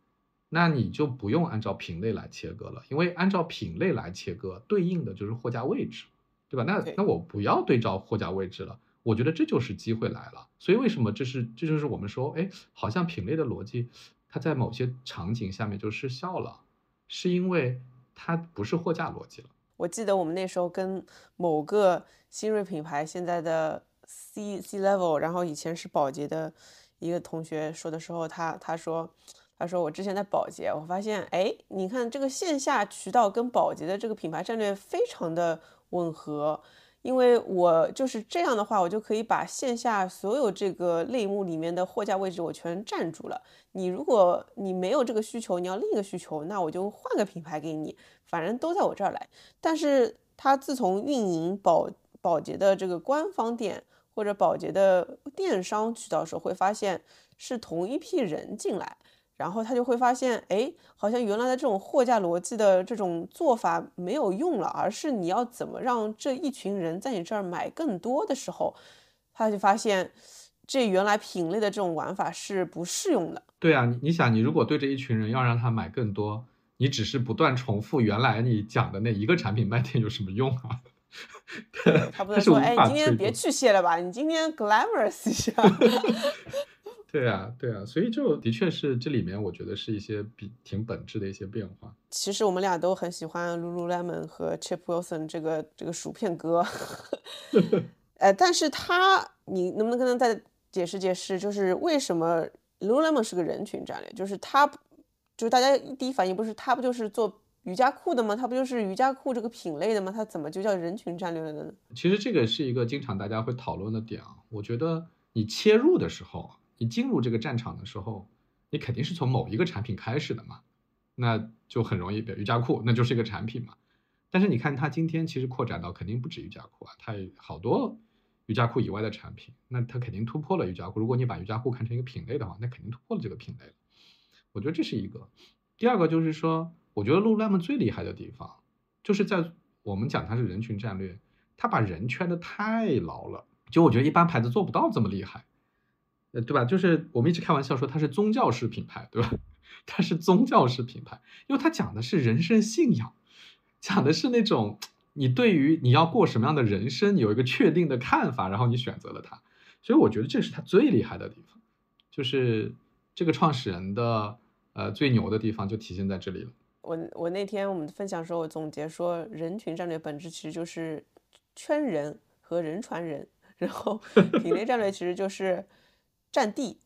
[0.49, 6.05] 那你就不用按照品类来切割了，因为按照品类来切割，对应的就是货架位置，
[6.49, 6.65] 对吧？
[6.65, 10.49] 那那我不要对照货架位置了，我觉得这就是机会来了。
[10.59, 13.89] 所以为什么这是这就是我们说，哎，好像品类的逻辑，
[14.29, 16.61] 它在某些场景下面就失效了，
[17.09, 17.81] 是因为
[18.15, 19.49] 它不是货架逻辑了。
[19.77, 21.05] 我记得我们那时候跟
[21.37, 26.53] 某个新锐品牌现在的 C C level，然后以前是保洁的
[26.99, 29.11] 一个同学说的时候，他他说。
[29.59, 35.59] 他说：“我之前在保洁，我发现，哎，你看这个线下渠道跟保洁的这个品牌战略非常的
[35.89, 36.61] 吻合，
[37.07, 43.41] 因为我就是这样的话，我就可以把线下所有这个类目里面的货架位置我全占住了。
[43.71, 49.29] 你如果你没有这个需求，你要另一个需求，那我就换个品牌给你，反正都在我这儿来。
[49.61, 51.89] 但是他自从运营保
[52.21, 57.01] 保洁的这个官方店或者保洁的电商渠道时候，会发现
[57.39, 58.97] 是同一批人进来。”
[59.37, 68.75] 然后他就会发现，哎，好像原来的这种货架逻辑的这种做法没有用了，而是你要怎么让这一群人在你这儿买更多的时候，
[69.35, 70.11] 他就发现
[70.67, 73.43] 这原来品类的这种玩法是不适用的。
[73.59, 76.45] 对啊，你你想，你如果对着一群人要让他买更多，
[76.79, 80.81] 你只是不断重复原来你讲的那一个产品卖点有什么用啊？
[82.13, 85.53] 他不能说，哎，今天别去卸了吧，你今天 glamorous 一下。
[87.11, 91.95] 对啊，对啊，所以就的确是这里面，我觉得是一些比挺本质的一些变化。
[92.11, 96.67] 其实我们俩都很喜欢 Lululemon 和 Chip Wilson 这个这个薯片哥，
[98.19, 100.43] 呃，但是他，你能不能跟他再
[100.73, 102.45] 解释解释，就是为什么
[102.81, 104.13] Lululemon 是个人群战略？
[104.13, 104.67] 就是他，
[105.37, 108.37] 就是大家第一反应不是他不就是做瑜伽裤的吗？
[108.37, 110.13] 他不就是瑜伽裤这个品类的吗？
[110.13, 111.73] 他怎么就叫人群战略了呢？
[111.95, 114.37] 其实这个是一个经常大家会讨论的点啊。
[114.51, 116.51] 我觉得你切入的时候。
[116.79, 118.29] 你进入这个战场的时候，
[118.71, 120.61] 你肯定是从某一个产品开始的嘛，
[121.15, 123.75] 那就很容易，比如瑜伽裤，那就是一个产品嘛。
[124.31, 127.99] 但是你看它今天其实扩展到肯定不止瑜伽裤啊，它好多
[128.47, 131.01] 瑜伽裤以外的产品，那它肯定突破了瑜伽裤。
[131.01, 133.73] 如果你把瑜伽裤看成一个品类的话，那肯定突破了这个品类。
[134.53, 135.31] 我觉得这是一个。
[135.79, 138.57] 第二个就是说，我觉得 Lululemon 最厉害的地方，
[139.03, 139.53] 就是在
[139.83, 141.19] 我们讲它是人群战略，
[141.57, 145.47] 它把人圈的太牢了，就我觉得一般牌子做不到这么厉害。
[146.33, 146.65] 呃对吧？
[146.65, 149.31] 就是我们一直开玩笑说它是宗教式品牌，对吧？
[149.87, 153.13] 它是宗教式品牌，因为它讲的是人生信仰，
[153.81, 154.79] 讲的是那种
[155.13, 159.43] 你对于你要过什么样的人生有一个确定的看法，然后你选择了它。
[159.83, 161.61] 所以我觉得这是它最厉害的地方，
[162.11, 162.75] 就是
[163.15, 164.39] 这个创始人的
[164.73, 166.51] 呃最牛的地方就体现在这里了。
[166.83, 171.05] 我我那天我们分享时候，我总结说，人群战略本质其实就是
[171.55, 174.01] 圈人和人传人，然后
[174.43, 175.65] 品类战略其实就是。
[176.37, 176.79] 占地，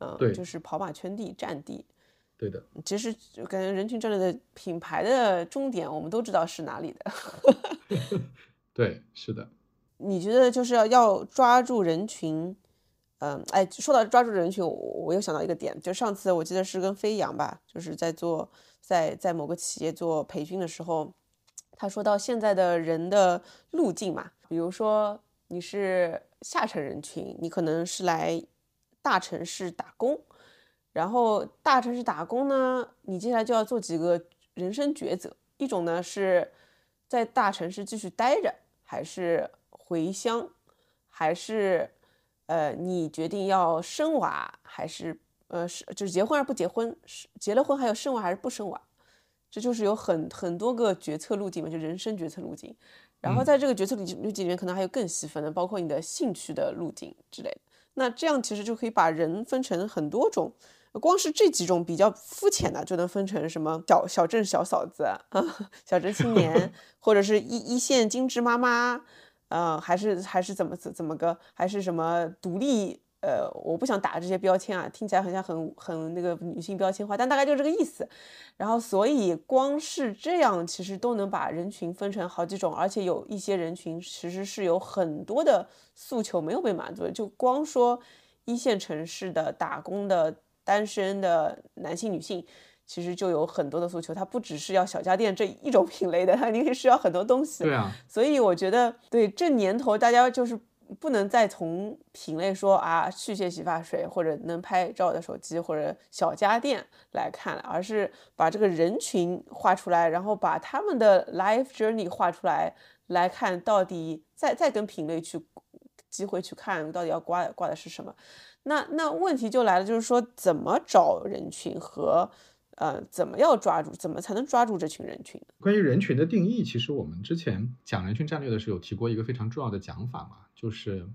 [0.00, 1.84] 嗯，对，就是跑马圈地，占地。
[2.36, 3.12] 对的，其实
[3.44, 7.12] 感觉人群战略的品牌的终点，我们都知道是哪里的。
[8.74, 9.48] 对，是的。
[9.98, 12.56] 你觉得就是要要抓住人群，
[13.20, 18.50] 嗯，哎，说到抓住人群，我又想到一个点，就上次我记得是跟飞扬吧，就是在做
[18.80, 21.14] 在在某个企业做培训的时候，
[21.76, 23.40] 他说到现在的人的
[23.70, 28.42] 路径嘛，比如说你是下沉人群，你可能是来。
[29.06, 30.20] 大城市打工，
[30.92, 34.20] 然后大城市打工呢，你接下来就要做几个
[34.54, 35.32] 人生抉择。
[35.58, 36.50] 一种呢是
[37.06, 38.52] 在大城市继续待着，
[38.82, 40.50] 还是回乡，
[41.08, 41.88] 还是
[42.46, 46.96] 呃你决定要生娃，还是呃是就是结婚还是不结婚？
[47.04, 48.82] 是结了婚还有生娃还是不生娃？
[49.48, 52.74] 这就是有很很多个决策路径嘛，就人生决策路径。
[53.20, 57.60] 然后在这个决策路路径里面，可能还有更细分的，包括你的兴趣的路径之类的。
[57.98, 60.52] 那这样其实就可以把人分成很多种，
[60.92, 65.20] 光是这几种比较肤浅的，就能分成什么小小镇小嫂子啊，
[65.84, 69.00] 小镇青年， 或者是一一线精致妈妈，
[69.48, 78.08] 呃，还是还是怎么怎怎么个，还是什么独立呃，我不想打这些标签啊，听起来很像很很那个女性标签化，但大概就是这个意思。
[78.56, 87.10] 然后，所以光是这样，其实都能把人群分成好几种，而且有一些人群其实是有很多的诉求没有被满足的。
[87.10, 87.98] 就光说
[88.44, 92.46] 一线城市的打工的单身的男性、女性，
[92.84, 94.14] 其实就有很多的诉求。
[94.14, 97.64] 它不只是要小家电这一种 品类的，它肯定是要很多东西。
[97.64, 97.90] 对啊。
[98.06, 100.56] 所以我觉得，对这年头，大家就是。
[101.00, 112.74] 不能再从品类说啊，去屑洗发水或者能拍照的手机或者小家电来看了，而是把这个人群画出来，然后把他们的 life journey 画出来
[113.08, 115.44] 来看，到底再再跟品类去
[116.08, 118.14] 机会去看到底要挂挂的是什么。
[118.64, 122.30] 那那问题就来了，就是说怎么找人群和。
[122.78, 123.90] 呃，怎么要抓住？
[123.92, 125.40] 怎么才能抓住这群人群？
[125.60, 131.06] 关于人群的定义，其实我们之前讲人群战略的时候有提过一个非常重要的讲法嘛，就是，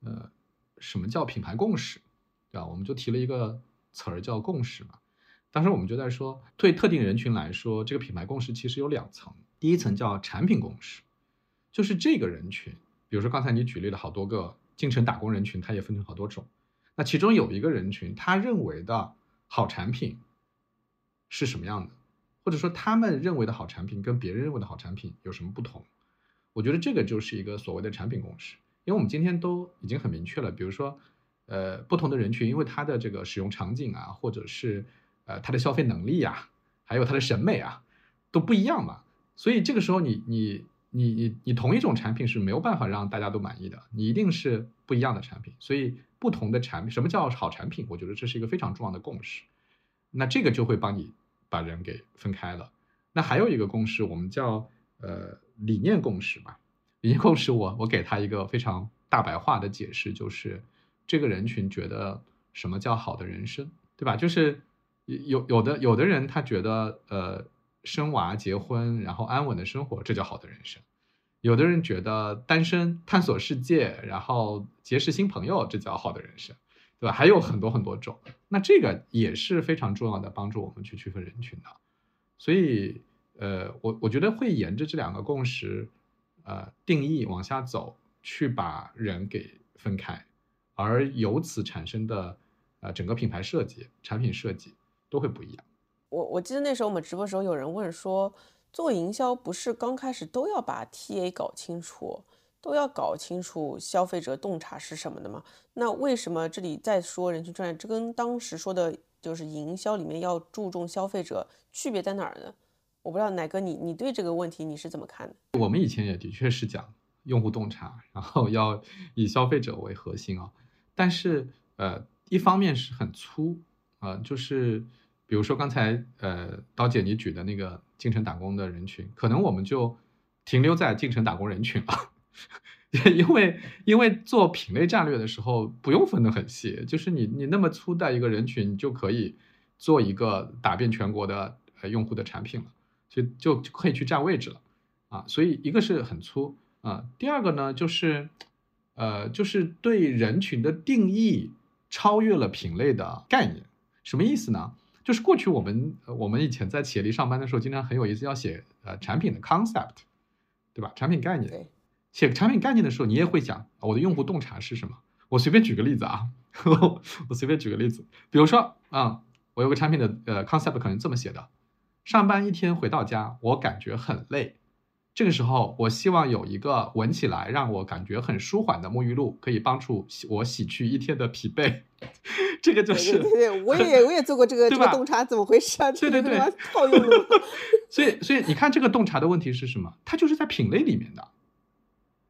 [0.00, 0.30] 呃，
[0.78, 2.00] 什么叫品牌共识，
[2.50, 2.66] 对吧？
[2.66, 3.60] 我们就提了一个
[3.92, 4.98] 词儿叫共识嘛。
[5.50, 9.34] 当时我们就在说，对特定人群来说，这个品牌共识其实有两层。
[9.60, 11.02] 第一层叫产品共识，
[11.70, 12.72] 就是这个人群，
[13.10, 16.46] 比如说刚才你举例了好多个进城打工人群，它也分成好多种。
[16.94, 19.12] 那其中有一个人群，他认为的
[19.46, 20.16] 好产品。
[21.30, 21.92] 是什么样的，
[22.42, 25.84] 或者说他们认为的好产品跟别人认为的好产品有什么不同？
[26.54, 28.56] 我觉得这个就是一个所谓的产品共识。
[28.88, 30.98] 因为我们今天都已经很明确了，比如说，
[31.44, 34.86] 呃，不同的人群，因为他的这个使用场景啊，或者是
[35.26, 36.48] 呃他的消费能力呀，
[36.84, 37.82] 还有他的审美啊，
[38.30, 39.02] 都不一样嘛。
[39.36, 45.52] 所以这个时候，你你你你你同一种产品是没有办法让大家都满意的，你一定是不一样的产品。
[45.58, 47.86] 所以不同的产品，什么叫好产品？
[47.90, 49.42] 我觉得这是一个非常重要的共识。
[50.10, 51.12] 那这个就会帮你。
[51.50, 52.70] 把人给分开了。
[53.14, 54.68] 那还有一个共识，我们叫
[55.00, 56.58] 呃理念共识吧。
[57.00, 60.62] 理念共识，我我给他一个非常大白话的解释，就是
[61.06, 62.22] 这个人群觉得
[62.52, 64.16] 什么叫好的人生，对吧？
[64.16, 64.60] 就是
[65.06, 67.46] 有有的有的人他觉得呃
[67.84, 70.82] 生娃结婚然后安稳的生活这叫好的人生，
[71.40, 76.56] 有的人觉得单身探索世界然后结识新朋友这叫好的人生。
[77.00, 77.12] 对吧？
[77.14, 78.18] 还有很多很多种，
[78.48, 81.68] 那这个也是非常重要的，帮助我们去区分人群的。
[82.38, 83.02] 所以，
[83.38, 85.88] 呃，我我觉得会沿着这两个共识，
[86.48, 90.24] 呃，定义往下走，去把人给分开，
[90.74, 92.38] 而由此产生的，
[92.80, 94.74] 呃，整个品牌设计、产品设计
[95.10, 95.64] 都会不一样。
[96.08, 98.32] 我我记得那时候我们直播时候有人问说，
[98.72, 102.24] 做营销不是刚开始都要把 TA 搞清楚？
[102.62, 105.44] 都要搞清楚消费者洞察是什么的吗？
[105.74, 112.54] 那为什么这里再说人群专业，这跟当时说的就是营销里面要注重消费者区别在哪儿呢？
[113.08, 115.34] 我不知道奶哥，你你对这个问题你是怎么看的？
[115.58, 116.92] 我们以前也的确是讲
[117.22, 118.82] 用户洞察， 然后要
[119.14, 120.50] 以消费者为核心啊。
[120.94, 123.62] 但是呃，一方面是很粗
[124.00, 124.80] 啊，就是
[125.26, 129.96] 比如说刚才呃刀姐你举的那个进城打工的人群，可能我们就
[130.44, 132.10] 停留在进城打工人群了。
[133.16, 139.38] 因为因为做品类战略的时候不用分得很细，就是你你那么粗的一个人群你就可以
[139.78, 142.66] 做一个打遍全国的呃用户的产品了，
[143.08, 144.60] 就就可以去占位置了
[145.08, 145.24] 啊。
[145.26, 148.28] 所以一个是很粗啊，第二个呢就是
[148.94, 151.50] 呃就是对人群的定义
[151.90, 153.62] 超越了品类的概念，
[154.04, 154.72] 什么意思呢？
[155.04, 159.94] 就是过去我们我们以前在企业里上班的时候，经常很有意思要写呃产品的 concept，
[160.74, 160.92] 对吧？
[160.94, 161.66] 产品概念。
[162.12, 164.98] 写产品概念的时候，你也会讲我的用户洞察是什么？
[165.28, 166.28] 我随便举个例子啊，
[167.28, 169.22] 我随便举个例子，比如说啊，
[169.54, 171.48] 我有个产品的呃 concept 可能这么写的：
[172.08, 174.56] 上班一天回到家，我感觉很累，
[175.14, 181.82] 这个时候我希望有一个闻起来让我感觉很舒缓的沐浴露，可以帮助我洗去一天的疲惫。
[182.62, 185.92] 这个就是对对，我也 我也做过这个这个洞察，怎么回事啊？
[185.92, 186.38] 对对对，
[186.72, 187.26] 套用了。
[187.92, 189.92] 所以所以你看这个洞察的问题是什么？
[190.06, 191.28] 它就是在品类里面的。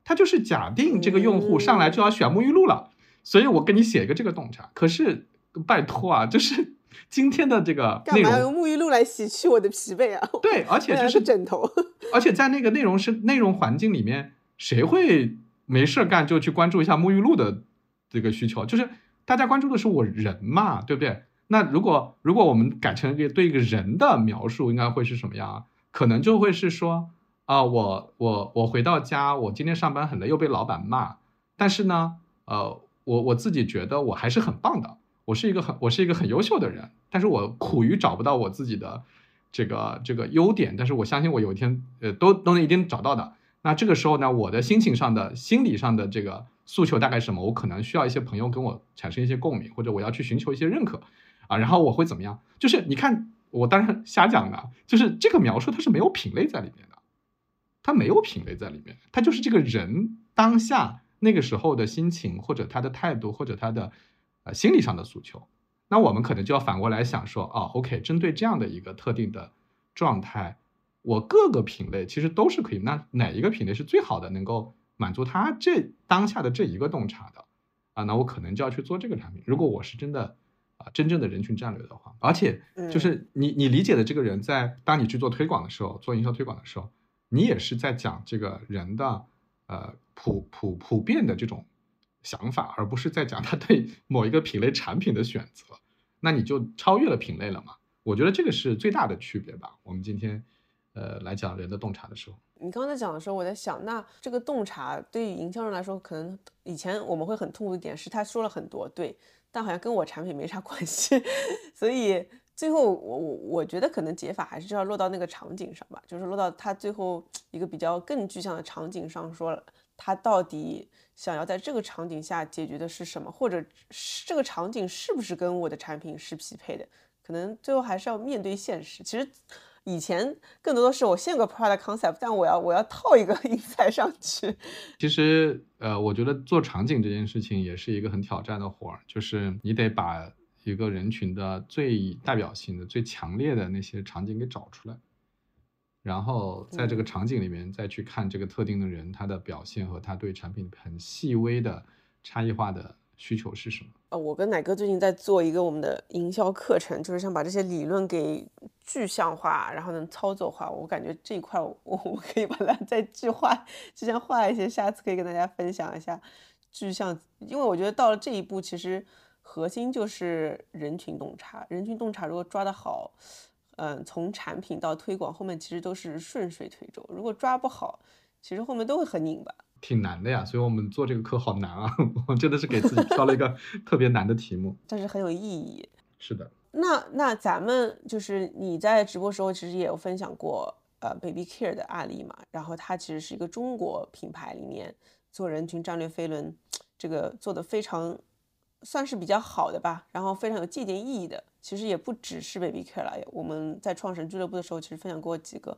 [0.02, 2.90] 它就是假定这个用户上来就要选沐浴露了，
[3.22, 4.72] 所以我给你写一个这个洞察。
[4.74, 5.28] 可是
[5.64, 6.74] 拜托啊，就是
[7.08, 10.28] 今天的这个干嘛用沐浴露来洗去我的疲惫啊？
[10.42, 11.68] 对，而且就是枕头。
[12.12, 15.36] 而且在那个内容是内容环境里面，谁会
[15.66, 17.62] 没事干就去关注一下沐浴露的
[18.08, 18.64] 这个需求？
[18.64, 18.88] 就是
[19.24, 21.24] 大家关注的是我人嘛，对不对？
[21.48, 25.64] 那如果如果我们改成一个对一个人的描述，应该会是什么样啊？
[25.90, 27.10] 可能就会是说。
[27.48, 31.16] 啊，我我我回到家，我今天上班很累，又被老板骂。
[31.56, 34.98] 但是呢，呃，我我自己觉得我还是很棒的，
[35.28, 36.90] 我是一个很我是一个很优秀的人。
[37.10, 39.02] 但是我苦于找不到我自己的
[39.52, 43.34] 这个这个优点，但是我相信我有一天，呃，都都能一定找到的。
[43.62, 47.44] 那这个时候呢，我的心情上的、心理上的这个诉求大概是什么？
[47.44, 51.02] 我可能需要一些朋友跟我产生一些共鸣，或者我要去寻求一些认可
[51.48, 52.40] 啊，然后我会怎么样？
[52.58, 56.96] 就是你看，我当然瞎讲的，就是这个描述它是没有品类在里面的，
[57.82, 63.90] 它没有品类在里面，它就是这个人当下那个时候的心情，或者他的态度，或者他的
[64.48, 65.46] 呃心理上的诉求。
[65.88, 69.52] 那我们可能就要反过来想说，哦，OK，针对这样的一个特定的
[69.94, 70.58] 状态，
[71.02, 72.78] 我各个品类其实都是可以。
[72.78, 77.44] 那哪一个品类是最好的，能够满足他这当下的这一个洞察的
[77.94, 78.04] 啊？
[78.04, 79.42] 那我可能就要去做这个产品。
[79.46, 80.36] 如果我是真的
[80.78, 86.90] 啊，真正的人群战略的话，而且就是你你理解的这个人，在当你去做推广的时候，做营销推广的时候，
[87.28, 89.24] 你也是在讲这个人的
[89.68, 91.64] 呃普普普遍的这种。
[92.22, 95.64] 想法，而不是在讲他对某一个品类产品的选择，
[96.20, 97.74] 那你就超越了品类了嘛？
[98.02, 99.76] 我觉得这个是最大的区别吧。
[99.82, 100.42] 我们今天，
[100.94, 109.16] 呃，来讲人的洞察的时候，你刚才讲的时候，我在想，那这个洞察对于营销人来说，可能以前我们会很痛苦一点是，他说了很多对，
[109.50, 111.22] 但好像跟我产品没啥关系，
[111.74, 119.62] 所以最后我我我觉得可能解法还是要落到那个场景上吧，就是落到他最后一个比较更具象的场景上，说了
[119.98, 120.88] 他到底。
[121.18, 126.86] 想要在这个场景下解决的是什么，或者是这个场景是不是跟我的产品是匹配的？
[127.24, 129.02] 可能最后还是要面对现实。
[129.02, 129.28] 其实
[129.82, 134.56] 以前更多的是我现个 product concept，但我要我要套一个 银彩上去。
[135.00, 140.32] 其实呃，我觉得做场景这件事情也是一个很挑战的活儿，就是你得把
[140.62, 144.96] 一个人群的最代表性的、最强烈的那些场景给找出来。
[146.08, 151.84] 然后在这个场景里面再去看这个特定的人他的表现和他对产品很细微的
[152.22, 153.90] 差异化的需求是什么？
[154.08, 158.42] 呃，我跟奶哥最近在做一个我们的营销课程，就是想把这些理论给
[158.80, 160.70] 具象化，然后能操作化。
[160.70, 166.18] 我感觉这一块我我可以把它 再具化，具象化一些，下次可以跟大家分享一下
[166.72, 167.20] 具象。
[167.40, 169.04] 因为我觉得到了这一步，其实
[169.42, 171.66] 核心就是人群洞察。
[171.68, 173.12] 人群洞察如果抓得好。
[173.78, 177.04] 嗯，从产品到推广，后面其实都是顺水推舟。
[177.08, 177.98] 如果抓不好，
[178.42, 179.54] 其实后面都会很拧巴。
[179.80, 181.94] 挺难的呀，所以我们做这个课好难啊！
[182.26, 183.56] 我真的是给自己挑了一个
[183.86, 185.88] 特别难的题目，但是很有意义。
[186.18, 186.50] 是的。
[186.72, 192.36] 那那咱们就是你在直播时候其实也有分享过呃 Baby Care 的案例嘛？
[192.50, 194.92] 然后它其实是一个中国品牌里面
[195.30, 196.54] 做人群战略飞轮，
[196.98, 198.18] 这个做的非常
[198.82, 201.44] 算是比较好的吧，然后非常有借鉴意义的。
[201.60, 205.76] 其实也不只是 Baby Care 了，我们在创神俱乐部的时候，其实分享过几个。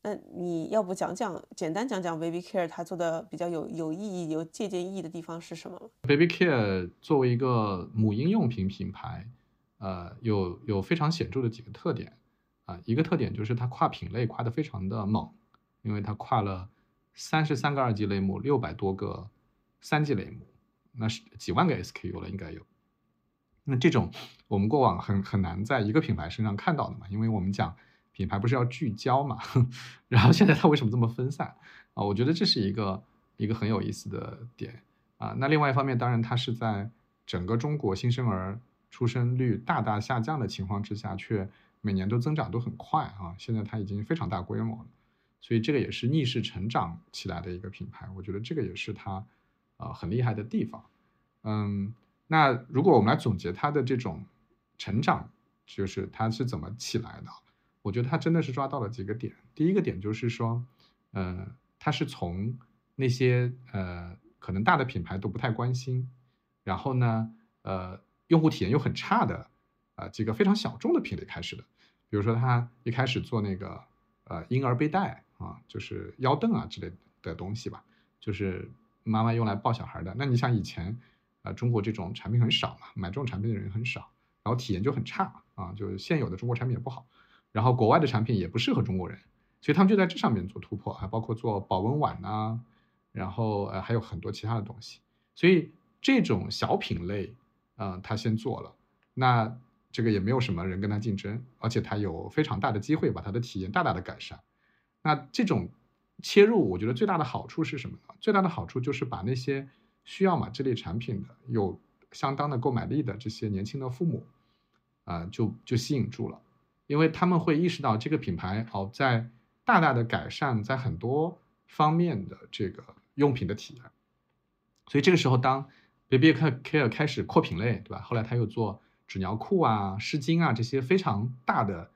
[0.00, 9.28] 那你要不讲讲，简单讲讲 Baby Care 它做的比较有有意义、有借鉴意义的地方是什么？Baby Care 作为一个母婴用品品牌，
[9.78, 12.16] 呃，有有非常显著的几个特点
[12.64, 12.80] 啊。
[12.84, 15.28] 一个特点就是它跨品类跨的非常的猛，
[15.82, 16.70] 因为它跨了
[17.14, 19.28] 三十三个二级类目，六百多个
[19.80, 20.46] 三级类目，
[20.92, 22.62] 那是几万个 SKU 了，应该有。
[23.70, 24.10] 那这种
[24.46, 27.76] 我们过往很很难在一个品牌身上看到的嘛，因为我们讲
[28.12, 29.38] 品牌不是要聚焦嘛，
[30.08, 31.54] 然后现在它为什么这么分散
[31.92, 32.02] 啊？
[32.02, 33.04] 我觉得这是一个
[33.36, 34.82] 一个很有意思的点
[35.18, 35.34] 啊。
[35.38, 36.90] 那另外一方面，当然它是在
[37.26, 38.58] 整个中国新生儿
[38.90, 41.46] 出生率大大下降的情况之下，却
[41.82, 43.36] 每年都增长都很快啊。
[43.36, 44.86] 现在它已经非常大规模了，
[45.42, 48.08] 所以这个也是逆势成长起来的一个品牌。
[48.16, 49.22] 我觉得这个也是它
[49.76, 50.82] 啊很厉害的地方，
[51.42, 51.92] 嗯。
[52.30, 54.24] 那如果我们来总结他的这种
[54.76, 55.30] 成长，
[55.66, 57.30] 就是他是怎么起来的？
[57.80, 59.34] 我觉得他真的是抓到了几个点。
[59.54, 60.62] 第一个点就是说，
[61.12, 62.58] 呃，他是从
[62.96, 66.10] 那些呃可能大的品牌都不太关心，
[66.64, 69.48] 然后呢，呃，用户体验又很差的
[69.94, 71.64] 啊几个非常小众的品类开始的。
[72.10, 73.82] 比如说他一开始做那个
[74.24, 77.82] 呃婴儿背带啊，就是腰凳啊之类的东西吧，
[78.20, 78.70] 就是
[79.02, 80.14] 妈妈用来抱小孩的。
[80.18, 80.98] 那你想以前。
[81.52, 84.10] 中国这种产品很少嘛，买这种产品的人很少，
[84.42, 87.06] 然后体验就很差啊，就现有的中国产品也不好，
[87.52, 89.18] 然后国外的产品也不适合中国人，
[89.60, 92.60] 所以他们就在这上面做突破，还包括做保温碗呐，
[93.12, 95.00] 然后呃还有很多其他的东西，
[95.34, 95.70] 所以
[96.00, 97.34] 这种小品类，
[97.76, 98.74] 呃，他先做了，
[99.14, 99.58] 那
[99.90, 104.40] 这个也没有什么人跟他竞争，而且他有非常大的机会把他的体验大大的改善，
[105.02, 105.68] 那这种
[106.22, 108.14] 切入，我觉得最大的好处是什么呢？
[108.20, 109.68] 最大的好处就是把那些。
[110.08, 111.78] 需要买这类产品的有
[112.12, 114.26] 相当的购买力的这些年轻的父母，
[115.04, 116.40] 啊，就就吸引住了，
[116.86, 119.28] 因为他们会意识到这个品牌哦，在
[119.66, 122.82] 大大的改善在很多方面的这个
[123.16, 123.84] 用品的体验，
[124.86, 125.68] 所以这个时候当
[126.08, 128.00] Baby Care 开始扩品类，对吧？
[128.00, 131.90] 后来他又做纸尿裤啊、湿巾啊这些非常大的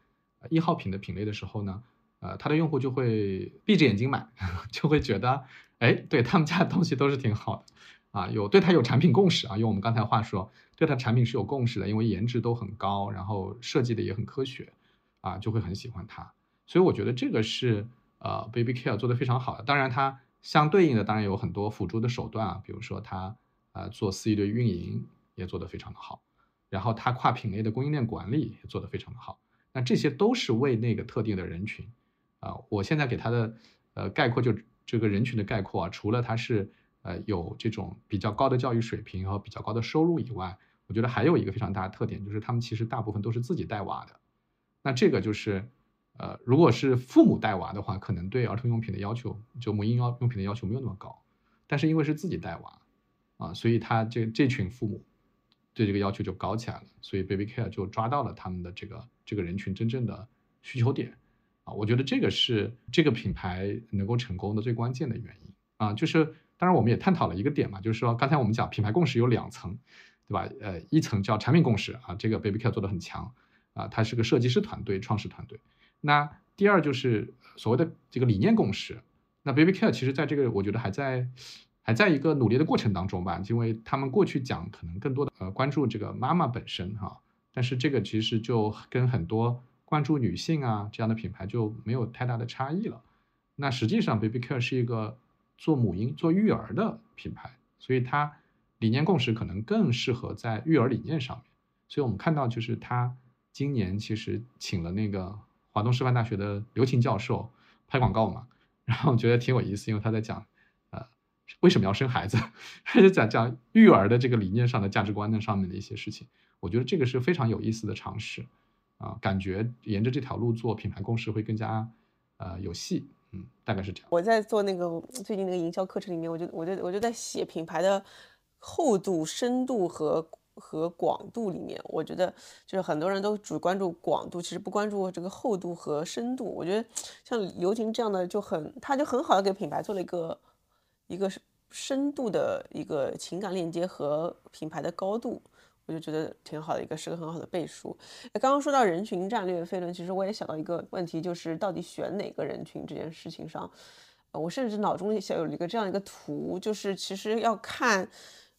[0.51, 1.83] 一号品的品类的时候呢，
[2.21, 4.29] 呃，他的用户就会闭着眼睛买，
[4.71, 5.45] 就会觉得。
[5.79, 7.65] 哎，对他们家的东西都是挺好的
[8.13, 14.73] 啊，有对他有产品共识啊，用我们刚才话说，对他产品是有共识的，因为颜值都很高，然后设计的也很科学，
[15.23, 16.33] 啊，就会很喜欢它。
[16.67, 17.87] 所以我觉得这个是
[18.19, 19.65] 呃，Baby Care 做的非常好的。
[19.65, 23.37] 当然，它相对应的当然有很多辅助的手段啊，比如说它
[23.73, 26.23] 呃做私域的运营也做得非常的好，
[26.69, 29.41] 然后它跨品类的供应链管理也做得非常的好。
[29.73, 31.89] 那这些都是为那个特定的人群
[32.41, 32.57] 啊。
[32.69, 33.57] 我现在给他的
[33.95, 34.55] 呃概括就
[34.85, 36.71] 这个人群的概括啊，除了他是
[37.03, 44.19] 呃有这种比较高的教育水平和比较高的收入以外，我觉得还有一个非常大的特点，就是他们其实大部分都是自己带娃的。
[44.83, 45.69] 那这个就是
[46.19, 51.23] 呃，如果是父母带娃的话，可能对儿童用品的要求，就母婴用用品的要求没有那么高。
[51.67, 52.81] 但是因为是自己带娃
[53.37, 55.05] 啊，所以他这这群父母。
[55.75, 60.29] 对这个要求就高起来了，所以 Baby Care 就抓到了他们的这个这个人群真正的
[60.61, 61.17] 需求点
[61.65, 69.77] 啊，我觉得这个是这个品牌能够成功的最关键的原因啊，就是当然我们也探讨了一个点嘛，就是说刚才我们讲品牌共识有两层，
[70.29, 70.49] 对吧？
[70.61, 73.35] 呃，一层叫产品共识啊，这个 Baby Care 做的很强
[73.75, 75.59] 啊，它是个设计师团队、创始团队。
[76.01, 79.03] 那第二就是所谓的这个理念共识，
[79.43, 81.29] 那 Baby Care 其实在这个我觉得还在。
[81.85, 87.19] 还在一个努力的过程当中吧，因为他们过去讲可能更多的呃关注这个妈妈本身哈，
[87.53, 93.03] 但是这个其实就跟很多关注女性啊这样的品牌就没有太大的差异了。
[93.57, 95.19] 那实际上，Baby Care 是一个
[95.63, 98.33] 做母婴、做育儿的品牌，所以它
[98.81, 101.45] 理念共识可能更适合在育儿理念上面。
[101.87, 103.17] 所以我们看到就是他
[103.53, 105.39] 今年其实请了那个
[105.71, 107.49] 华东师范大学的刘琴教授
[107.87, 108.49] 拍广告嘛，
[108.85, 110.45] 然后觉得挺有意思，因为他在讲。
[110.91, 111.07] 呃
[111.61, 112.39] 为什么要生孩子？
[112.83, 116.27] 还是讲讲育儿的这个理念上的价值观的上面的一些事情？
[116.61, 118.47] 我觉得这个是非常有意思的尝试
[118.99, 121.87] 啊，感觉沿着这条路做品牌共识会更加
[122.39, 124.09] 呃有戏，嗯，大概是这样。
[124.11, 128.03] 我在做那个最近那个营销课程里面，我就我就我就在写品牌的
[128.59, 132.33] 厚度、深度和和广度里面，我觉得
[132.67, 136.45] 就是很多人都只关注广度，其实不关注这个厚度和深度。
[136.45, 136.89] 我觉得
[137.25, 140.39] 像刘婷这样的就很，他就很好的给品牌做了一个。
[141.09, 141.31] 一个
[141.71, 145.43] 深度的一个情感链接和品牌的高度，
[145.87, 147.97] 我就觉得挺好的，一个是个很好的背书。
[148.35, 153.71] 刚刚说到人群战略飞轮，其实我也想到一个问题，就是到底选哪个人群这件事情上，
[154.33, 158.09] 我甚至脑中想有一个这样一个图，就是其实要看，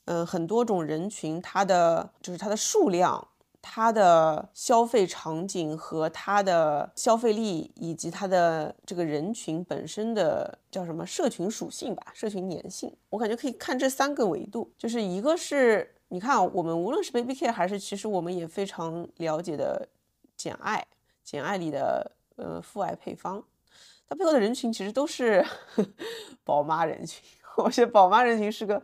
[0.06, 3.28] 嗯，很多种人群它的就是它的数量。
[3.66, 19.90] 它的消费场景和它的消费力，以及它的这个人群本身的叫什么社群属性吧，社群粘性，我感觉可以看这三个维度，就是一个是你看我们无论是 Baby Care 还是其实我们也非常了解的
[20.38, 20.86] 简爱，
[21.24, 23.44] 简爱里的呃父爱配方，
[24.08, 25.44] 它背后的人群其实都是
[26.46, 27.24] 宝妈人群，
[27.58, 28.80] 我觉得宝妈人群是个，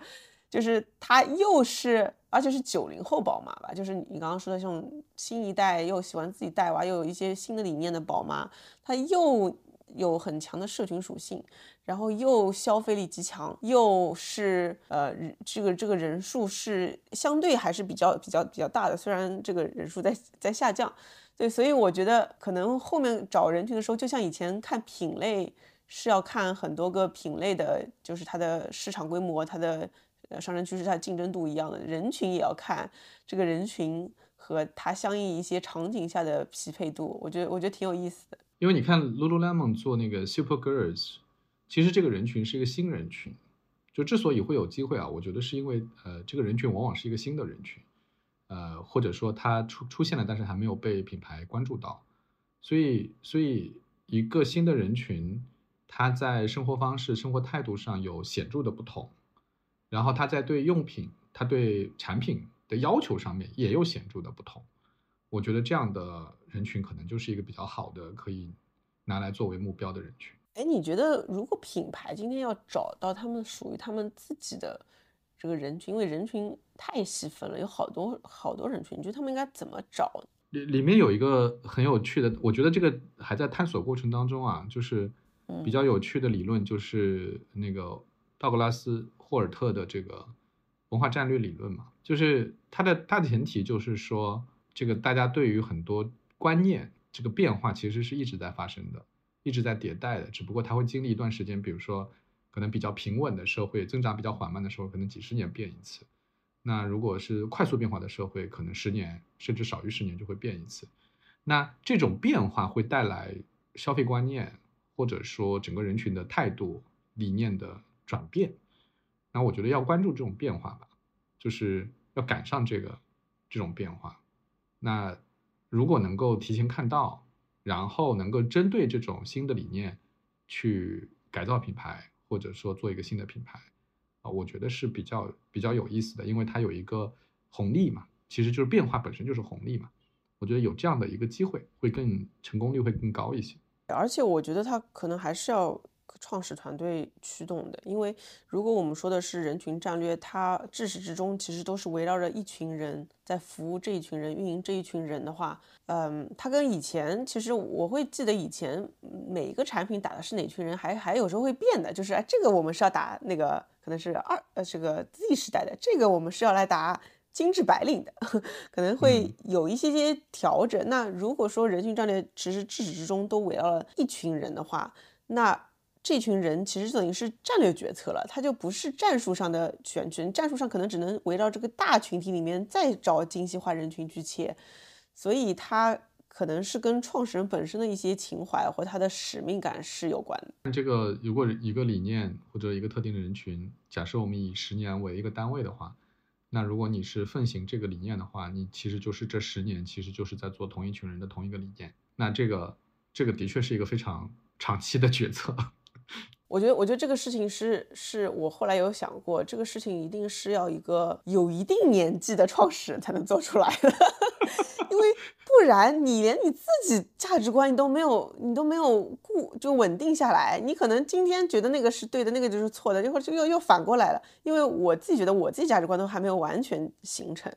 [0.50, 2.12] 就是它又是。
[2.32, 8.48] 而且是九零后宝妈吧，就是你刚刚说的这种新一代又喜欢自己带娃，又有一些新的理念的宝妈，
[8.84, 9.52] 她又
[9.96, 11.44] 有很强的社群属性，
[11.86, 15.14] 然后又消费力极强，又是呃
[15.46, 20.92] 这个这个人数是相对还是比较比较比较大的，虽然这个人数在在下降，
[21.38, 25.54] 对，所以我觉得可能后面找人群的时候，就像以前看品类
[25.88, 29.90] 是要看很多个品类的，就是它的市场规模，它的。
[30.32, 32.88] 呃，上升趋势它的竞争度一样的人群也要看
[33.26, 38.38] 这个人群和它相应一些场景下的匹配度，我觉得我觉得挺有意思的。
[38.60, 41.16] 因为你看 Lululemon 做那个 Super Girls，
[41.68, 43.34] 其实这个人群是一个新人群，
[43.94, 47.82] 就之所以会有机会啊，我觉得是因为呃这个人群往往是一个新的人群，
[48.48, 52.04] 呃或者说它出出现了，但是还没有被品牌关注到，
[52.62, 53.74] 所以所以
[54.06, 55.44] 一个新的人群，
[55.88, 59.10] 他在生活方式、生活态度上有显著的不同。
[59.90, 64.64] 然后他在对用品、他对产品的要求上面也有显著的不同，
[65.30, 68.54] 我觉得这样的人群可能就是一个比较好的可以
[69.06, 70.36] 拿来作为目标的人群。
[70.56, 74.86] 哎，你觉得如果品牌今天要找到他们属于他们自己的
[75.38, 80.12] 这个人群，因为人群太细分了，有好多好多人群，你觉得他们应该怎么找？
[80.50, 85.12] 里里面有一个很有趣的，我觉得这个还在探索过程当中啊，就是
[85.64, 88.04] 比较有趣的理论，就是那个
[88.38, 89.10] 道格拉斯。
[89.32, 90.26] 霍尔特的这个
[90.90, 94.44] 文化战略理论嘛，就是它的大前提就是说，
[94.80, 99.06] 这个大家对于很多观念这个变化其实是一直在发生的，
[99.44, 102.10] 一直在迭代的，只不过它会经历一段时间，比如说
[102.50, 106.06] 可能比较平稳的社会，增长比较缓慢的时候，可能几十年变一次；
[106.62, 110.88] 那如果是快速变化的社会，可能十年甚至少于十年就会变一次。
[111.44, 113.36] 那这种变化会带来
[113.76, 114.60] 消费观念，
[114.96, 116.82] 或者说整个人群的态度、
[117.16, 117.82] 理念的。
[118.06, 118.56] 转变。
[119.32, 120.88] 那我觉得要关注这种变化吧，
[121.38, 122.98] 就是要赶上这个
[123.52, 124.20] 这种变化。
[124.80, 125.18] 那
[125.70, 127.28] 如果能够提前看到，
[127.64, 129.98] 然后能够针对这种新的理念
[130.48, 133.60] 去改造品牌，或者说做一个新的品牌
[134.22, 137.14] 啊，我觉得是比较比较有意思的，因为它有一个
[137.50, 139.90] 红利嘛，其实就是变化本身就是红利嘛。
[140.40, 143.58] 我觉得有这样的一个机会，会更成功率会更高一些。
[143.88, 145.80] 而且我觉得它可能还是要
[146.20, 148.16] 创始团队驱动的，因为
[148.48, 158.88] 如果我们说的是人群战略，它至始至终其实都是围绕着一群人在服务这一群人、运营这一群人的话，嗯，它跟以前其实我会记得以前
[159.30, 167.00] 每一个产品打的是哪群人，还还有时候会变的，就是哎，这个我们是要打那个可能是二呃这个 Z 时代的，这个我们是要来打。
[167.32, 168.12] 精致白领的
[168.72, 170.82] 可能会有一些些调整。
[170.90, 174.92] 那如果说人群战略其实至始至终都围绕了一群人的话，
[175.28, 175.69] 那
[176.02, 184.56] 这群人其实等于是战略决策了，他就不是战术上的选群，战术上可能只能围绕这个大群体里面再找精细化人群去切，
[185.14, 190.72] 所以他可能是跟创始人本身的一些情怀或他的使命感是有关的。
[190.72, 195.96] 这个如果一个理念或者一个特定的人群，假设我们以十年为一个单位的话。
[196.52, 201.94] 那如果你是奉行这个理念的话，你其实就是这十年，其实就是在做同一群人的同一个理念。
[202.16, 202.76] 那这个，
[203.14, 205.56] 这个的确是一个非常长期的决策。
[206.50, 213.94] 我觉得，我觉得这个事情是，是我后来有想过，这个事情一定是要一个有一定年纪的创始人才能做出来的，
[214.90, 215.14] 因为
[215.46, 224.22] 不然你连你自己价值观你都没有，你都没有固就稳定下来，你可能今天觉得那个是对的，那个就是错的，一会儿就又又反过来了。
[224.42, 227.54] 因为我自己觉得我自己价值观都还没有完全形成，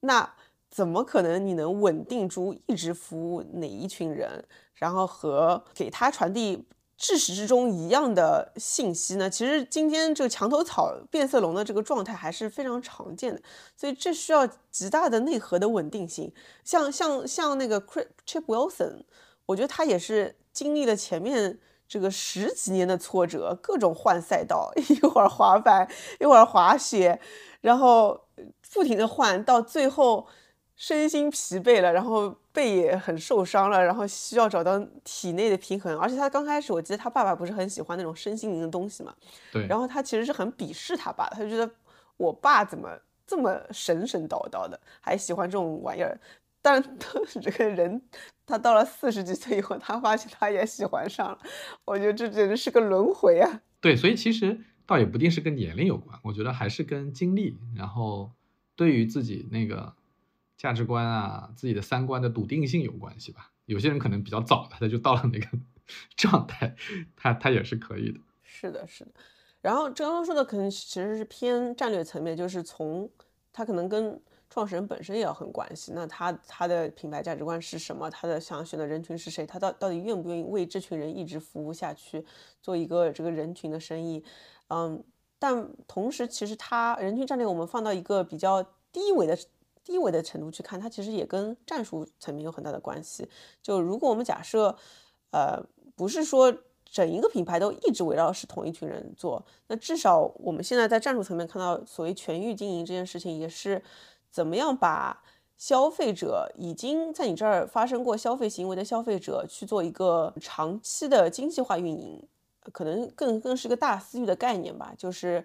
[0.00, 0.34] 那
[0.70, 4.44] 怎么可能你能稳定住一直服务哪一群人，
[4.74, 6.66] 然后和给他传递？
[6.98, 9.30] 至始至终一样的信息呢？
[9.30, 13.40] 其实今天这个墙头草变色龙的这个状态还是非常常见的，
[13.76, 16.32] 所以这需要极大的内核的稳定性。
[16.64, 19.04] 像像像那个 Chip Wilson，
[19.46, 25.88] 我觉得他也是经历了前面这个十几年的挫折，各种换赛道， 一会儿滑板，
[26.18, 27.20] 一会儿滑雪，
[27.60, 28.20] 然后
[28.72, 30.26] 不停的换，到最后。
[30.78, 35.98] 身心疲惫了，然后背也很受伤了，然后需要找到体内的平衡。
[35.98, 39.12] 而且他刚开始，我记得他爸爸不是很喜欢那种身心灵的东西嘛，
[39.50, 39.66] 对。
[39.66, 41.68] 然后他其实是很鄙视他爸，他就觉得
[42.16, 42.88] 我爸怎么
[43.26, 46.16] 这么神神叨叨的，还喜欢这种玩意儿。
[46.62, 46.80] 但
[47.42, 48.00] 这个人，
[48.46, 51.38] 他到了四十几岁以后，他发现他也喜欢上了。
[51.84, 53.62] 我觉得这简直是个轮回啊！
[53.80, 58.30] 对，所以其实倒也不定是跟年龄有关，我觉得还是跟经历，然后
[58.76, 59.92] 对于自己那个。
[60.58, 63.52] 价值观啊，自己的三观的笃定性有关系吧。
[63.64, 65.46] 有些人可能比较早的，他就到了那个
[66.16, 66.74] 状态，
[67.16, 68.18] 他他也是可以的。
[68.42, 69.12] 是的，是的。
[69.60, 73.08] 然后刚刚说的可能其实是偏战略层面，就是从
[73.52, 74.20] 他可能跟
[74.50, 75.92] 创始人本身也要很关系。
[75.94, 78.10] 那他他的品牌价值观是什么？
[78.10, 79.46] 他的想选的人群是谁？
[79.46, 82.24] 他到到底愿不愿意为这群人一直服务下去，
[82.60, 84.24] 做一个这个人群的生意？
[84.68, 85.04] 嗯，
[85.38, 89.38] 但同时其实他人群战略，我们放到一个比较低维的。
[89.88, 93.26] 低维的程度去看，它其实也跟战术层面有很大的关系。
[93.62, 94.76] 就如果我们假设，
[95.30, 95.58] 呃，
[95.96, 96.54] 不是说
[96.84, 103.82] 整一个品牌都一直围绕是同一群人做，那至少我们现在在战术层面看到所谓全域经营这件事情，也是
[104.30, 105.22] 怎么样把
[105.56, 112.22] 消费者已经在你这儿发生过消费行为的消费者去做一个长期的精细化运营，
[112.72, 115.42] 可能更更是个大私域的概念吧，就是。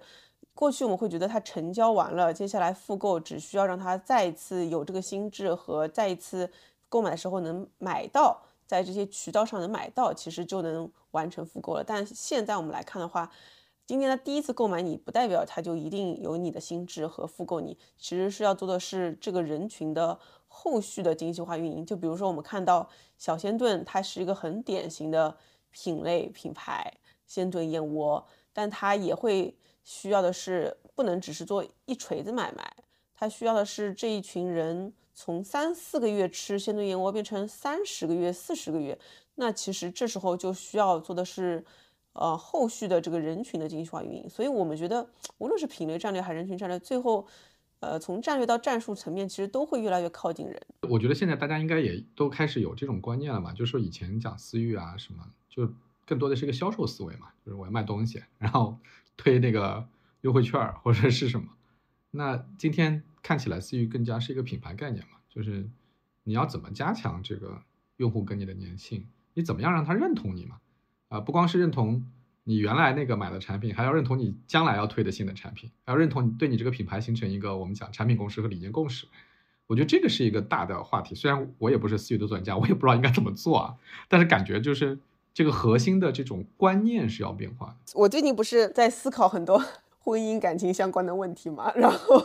[0.56, 6.50] 过去我们会觉得他成交完了，接下来复购只需要让他再一次有这个心智和再一次
[6.88, 11.84] 购买的时候能买到，在这些渠道上能买到，其实就能完成复购了。
[11.84, 13.32] 但现在我们来看的话，
[13.88, 21.84] 今天他第一次购买你，不代表他就一定有你的心智和复购你，其实是要做的是这个人群的后续的精细化运营。
[21.84, 25.36] 就比如说我们看到小仙炖，它是一个很典型的
[25.72, 26.94] 品类品牌，
[27.26, 28.24] 鲜炖燕窝，
[28.54, 29.58] 但它也会。
[29.84, 32.74] 需要的是不能只是做一锤子买卖，
[33.14, 38.98] 他需要的是这一群人从三四个月吃鲜炖燕窝变成三十个月、四十个月，
[39.36, 41.64] 那其实这时候就需要做的是，
[42.14, 44.30] 呃，后续的这个人群的精细化运营。
[44.30, 45.08] 所以我们觉得，
[45.38, 47.28] 无论是品类战略还是人群战略，最后，
[47.80, 50.60] 呃，从战略到战术层面，其实都会越来越靠近人。
[50.90, 55.70] 我觉得现在大家应该也都开始有这种观念了嘛，就是说以前讲私域啊什么，就
[56.06, 58.78] 更多的是一个销售思维嘛，就是我要卖东西，然后。
[59.18, 59.88] 推那个
[60.22, 61.48] 优惠券或者是什么？
[62.12, 65.68] 那今天看起来思域更加是一个品牌概念嘛，就是
[66.24, 67.62] 你要怎么加强这个
[67.98, 69.08] 用户跟你的粘性？
[69.34, 70.58] 你怎么样让他认同你嘛？
[71.10, 72.06] 啊，不光是认同
[72.44, 79.08] 你原来那个买的产品，还要认同你将来要推的新的产品，还要认同你对你这个品牌形成一个我们讲产品共识和理念共识。
[79.66, 81.16] 我觉得这个是一个大的话题。
[81.16, 83.76] 虽然我也不是思域的专家，我也不知道应该怎么做啊，
[84.08, 85.00] 但是感觉就是
[85.34, 87.76] 这个核心的这种观念是要变化的。
[87.96, 89.64] 我最近不是在思考很多
[90.00, 92.24] 婚姻感情相关的问题嘛，然后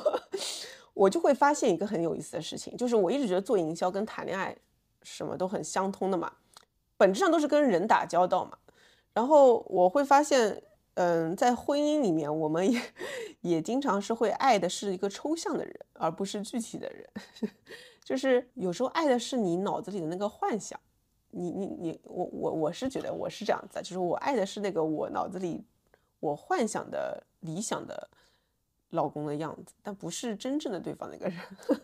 [0.95, 4.57] 我就会发现一个很有意思的事情，就是我一直觉得做营销跟谈恋爱
[5.03, 6.33] 什么都很相通的嘛，
[6.97, 8.59] 本质上都是跟人打交道嘛。
[9.15, 10.63] 然后我会发现，
[10.95, 12.81] 嗯，在婚姻里面，我们也
[13.41, 17.09] 也经常是会爱的是一个抽象的人，而不是具体的人。
[18.05, 20.79] 就是有时候爱的是你脑子里的那个幻想，
[21.31, 25.63] 你你你，我我我是觉得我是这样子，就是我爱的是那个我脑子里
[26.21, 28.09] 我幻想的理想的
[28.91, 31.39] 老公的样子，但不是真正的对方那个人。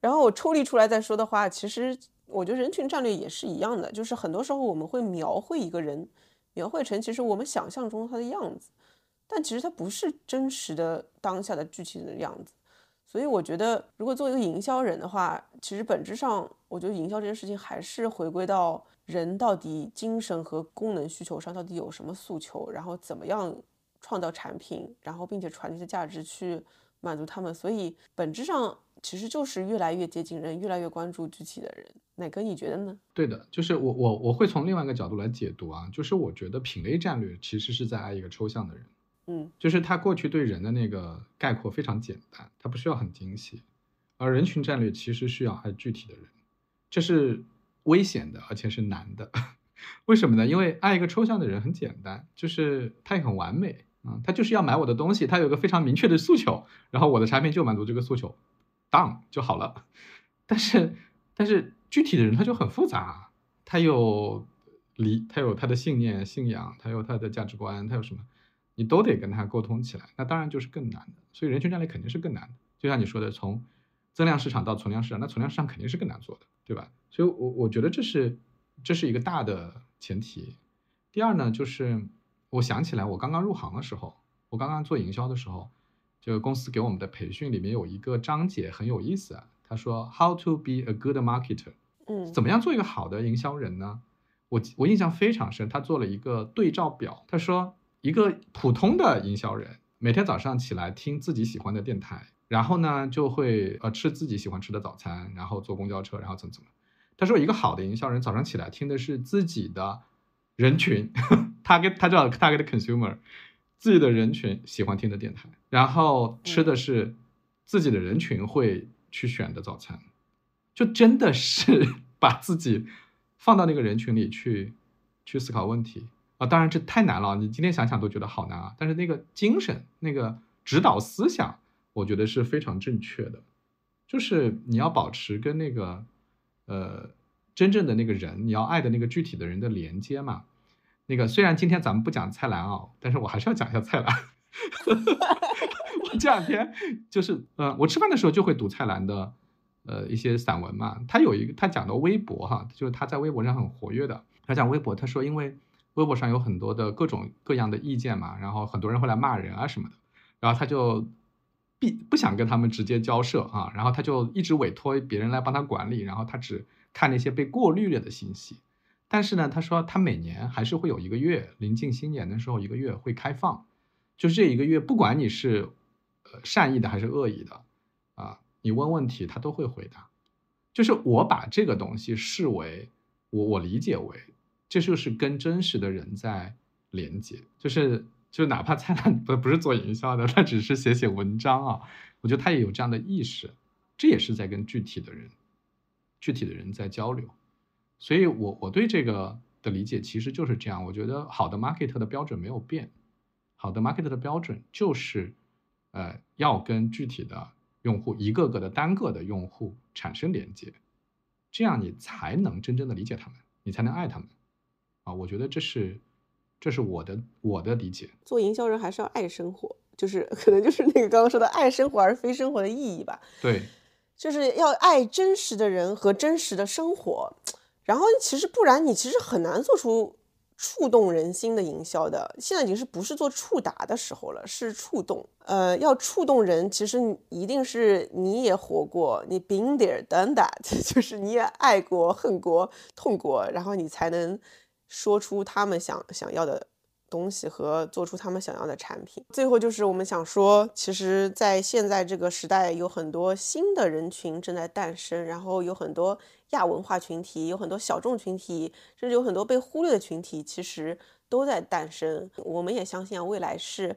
[0.00, 6.08] 然后我抽离出来再说的话，其实我觉得人群战略也是一样的，就是很多时候我们会描绘一个人。
[6.56, 8.70] 描绘成其实我们想象中他的样子，
[9.26, 12.52] 但其实他不是真实的当下的具体的样子。
[13.14, 23.54] 所以我觉得，如果做一个营销人的话，其实本质上，我觉得营销这件事情还是回归到人到底精神和功能需求上到底有什么诉求，然后怎么样
[24.00, 26.60] 创造产品，然后并且传递的价值去
[26.98, 27.54] 满足他们。
[27.54, 28.76] 所以本质上。
[29.02, 31.86] 其实就是越来越接近人，越来越关注具体的人。
[32.14, 32.98] 哪哥，你觉得呢？
[33.12, 38.86] 对的，就是我我我会从另外一个角度来解读啊，就是我觉得品类战略其实是在爱一个抽象的人，
[39.26, 43.62] 嗯，就是他过去对人的那个概括非常简单，他不需要很精细，
[44.16, 46.24] 而人群战略其实需要爱具体的人，
[46.90, 47.44] 这是
[47.84, 49.30] 危险的，而且是难的。
[50.06, 50.46] 为什么呢？
[50.46, 58.36] 因为爱一个抽象的人很简单，就是他也很完美啊，他就是要买我的东西，他有个非常明确的诉求，然后我的产品就满足这个诉求。
[58.90, 59.86] 当就好了，
[60.46, 60.94] 但是
[61.34, 63.30] 但是具体的人他就很复杂，
[63.64, 64.46] 他有
[64.94, 68.22] 理，他有他的信念、信仰，他有他的价值观，他有什么，
[68.74, 71.22] 你都得跟他沟通起来，那当然就是更难的。
[71.32, 72.54] 所以人群战略肯定是更难的。
[72.78, 73.64] 就像你说的，从
[74.12, 76.90] 增量市场到存量市场，那存量市场肯定是更难做的，对吧？
[77.10, 78.38] 所以，我我觉得这是
[78.82, 80.56] 这是一个大的前提。
[81.12, 82.06] 第二呢，就是
[82.50, 84.14] 我想起来，我刚刚入行的时候，
[84.50, 85.70] 我刚刚做营销的时候。
[86.20, 91.74] 这个公司给我们的培训里面有一个章节很有意思啊，他说 How to be a good marketer，
[92.06, 94.00] 嗯，怎么样做一个好的营销人呢？
[94.48, 106.68] 我我印象非常深，他做了一个对照表，他说一个普通的营销人每天早上起来听自己喜欢的电台，然后呢就会呃吃自己喜欢吃的早餐，然后坐公交车，然后怎么怎么。
[107.16, 110.02] 他说一个好的营销人早上起来听的是自己的
[110.54, 111.10] 人群，
[111.64, 113.16] 他跟他叫他给的 consumer。
[113.78, 117.14] 自己的人群喜欢听的电台，然后吃的是
[117.64, 119.98] 自己的人群会去选的早餐，
[120.74, 122.84] 就真的是 把自己
[123.38, 124.74] 放到那个人群里去
[125.24, 126.06] 去思考问题
[126.46, 128.74] 当然这太难了，你今天想想都觉得好难啊！
[128.78, 131.58] 但是那个精神、那个指导思想，
[131.92, 133.42] 我觉得是非常正确的，
[134.06, 136.04] 就是你要保持跟那个
[136.66, 137.10] 呃
[137.54, 140.44] 真正的那个人，你要爱的那个具体的人的连接嘛。
[141.06, 144.06] 那个虽然今天咱们不讲蔡澜啊，但是我还是要讲一下蔡澜。
[144.86, 146.72] 我这两天
[147.10, 149.34] 就是，呃，我吃饭的时候就会读蔡澜的，
[149.84, 151.00] 呃，一些散文嘛。
[151.06, 154.24] 他有一个，他讲的微博哈，就是他在微博上很活跃的。
[154.46, 155.56] 他讲微博，他说因为
[155.94, 159.94] 微博上有很多的各种各样的意见嘛，然后很多人会来骂人啊什么的，
[160.40, 161.06] 然后他就
[161.78, 168.60] 必不想跟他们直接交涉啊，然后他就一直委托别人来帮他管理，然后他只看那些被过滤了的信息。
[169.06, 173.66] 但是呢，他说他每年还是会有一个月临近新年的时候，一个月会开放，
[174.16, 175.68] 就是这一个月，不管你是
[176.24, 177.60] 呃善意的还是恶意的
[178.16, 180.08] 啊，你问问题他都会回答。
[180.72, 182.90] 就是我把这个东西视为
[183.30, 184.18] 我我理解为，
[184.74, 186.56] 这就是跟真实的人在
[186.90, 191.80] 连接，就是就哪怕灿烂 不不是做营销的，他只是写写文章啊，
[192.22, 193.54] 我觉得他也有这样的意识，
[193.96, 195.30] 这也是在跟具体的人
[196.18, 197.28] 具体的人在交流。
[198.00, 200.84] 所以，我我对这个的理解其实就是这样。
[200.84, 202.90] 我觉得好的 market 的标准没有变，
[203.54, 205.32] 好的 market 的标准就是，
[205.92, 207.48] 呃，要跟具体的
[207.82, 210.72] 用户一个个的单个的用户产生连接，
[211.52, 214.26] 这样你才能真正的理解他们，你才能爱他们。
[215.04, 216.00] 啊，我觉得这是，
[216.60, 218.10] 这是我的我的理解。
[218.24, 223.20] 做营销人还是要爱生活，就是 可能就是那个刚刚说的爱生活而非生活的意义吧。
[223.40, 223.62] 对，
[224.16, 227.36] 就是要爱真实的人和真实的生活。
[227.84, 230.16] 然后其实不然，你其实很难做出
[230.56, 232.34] 触动人心的营销的。
[232.38, 235.28] 现在已经是不是做触达的时候了，是触动。
[235.44, 236.98] 呃，要触动人，其实
[237.28, 240.48] 一定是你也活过，你 been there done that，
[240.94, 244.40] 就是你也爱过、恨过、痛过，然后你才能
[244.94, 246.68] 说出他们想想要的。
[247.10, 249.24] 东西和做出他们想要的产品。
[249.32, 256.18] 最后就是我们想说，其实，在现在这个时代，有很多新的人群正在诞生，然后有很多
[256.50, 260.98] 亚文化群体，有很多小众群体，甚至有很多被忽略的群体，其实
[261.28, 262.28] 都在诞生。
[262.38, 263.96] 我们也相信啊，未来是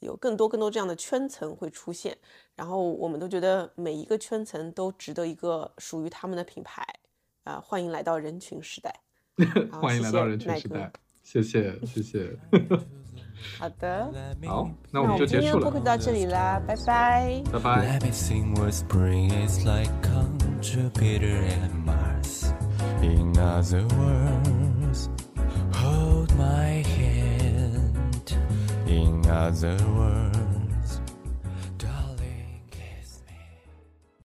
[0.00, 2.18] 有更多更多这样的圈层会出现，
[2.56, 6.84] 然后我们都觉得每一个圈层都值得一个属于他们的品牌。
[7.44, 8.92] 啊，欢迎来到人群时代。
[9.72, 10.90] 欢迎来到人群时代，
[11.22, 12.36] 谢谢谢谢。
[13.58, 14.10] 好的，
[14.46, 15.62] 好，那我们就结束了。
[15.62, 17.98] 播客到这里啦，拜拜，拜拜。
[23.00, 23.32] In
[29.22, 30.37] other words.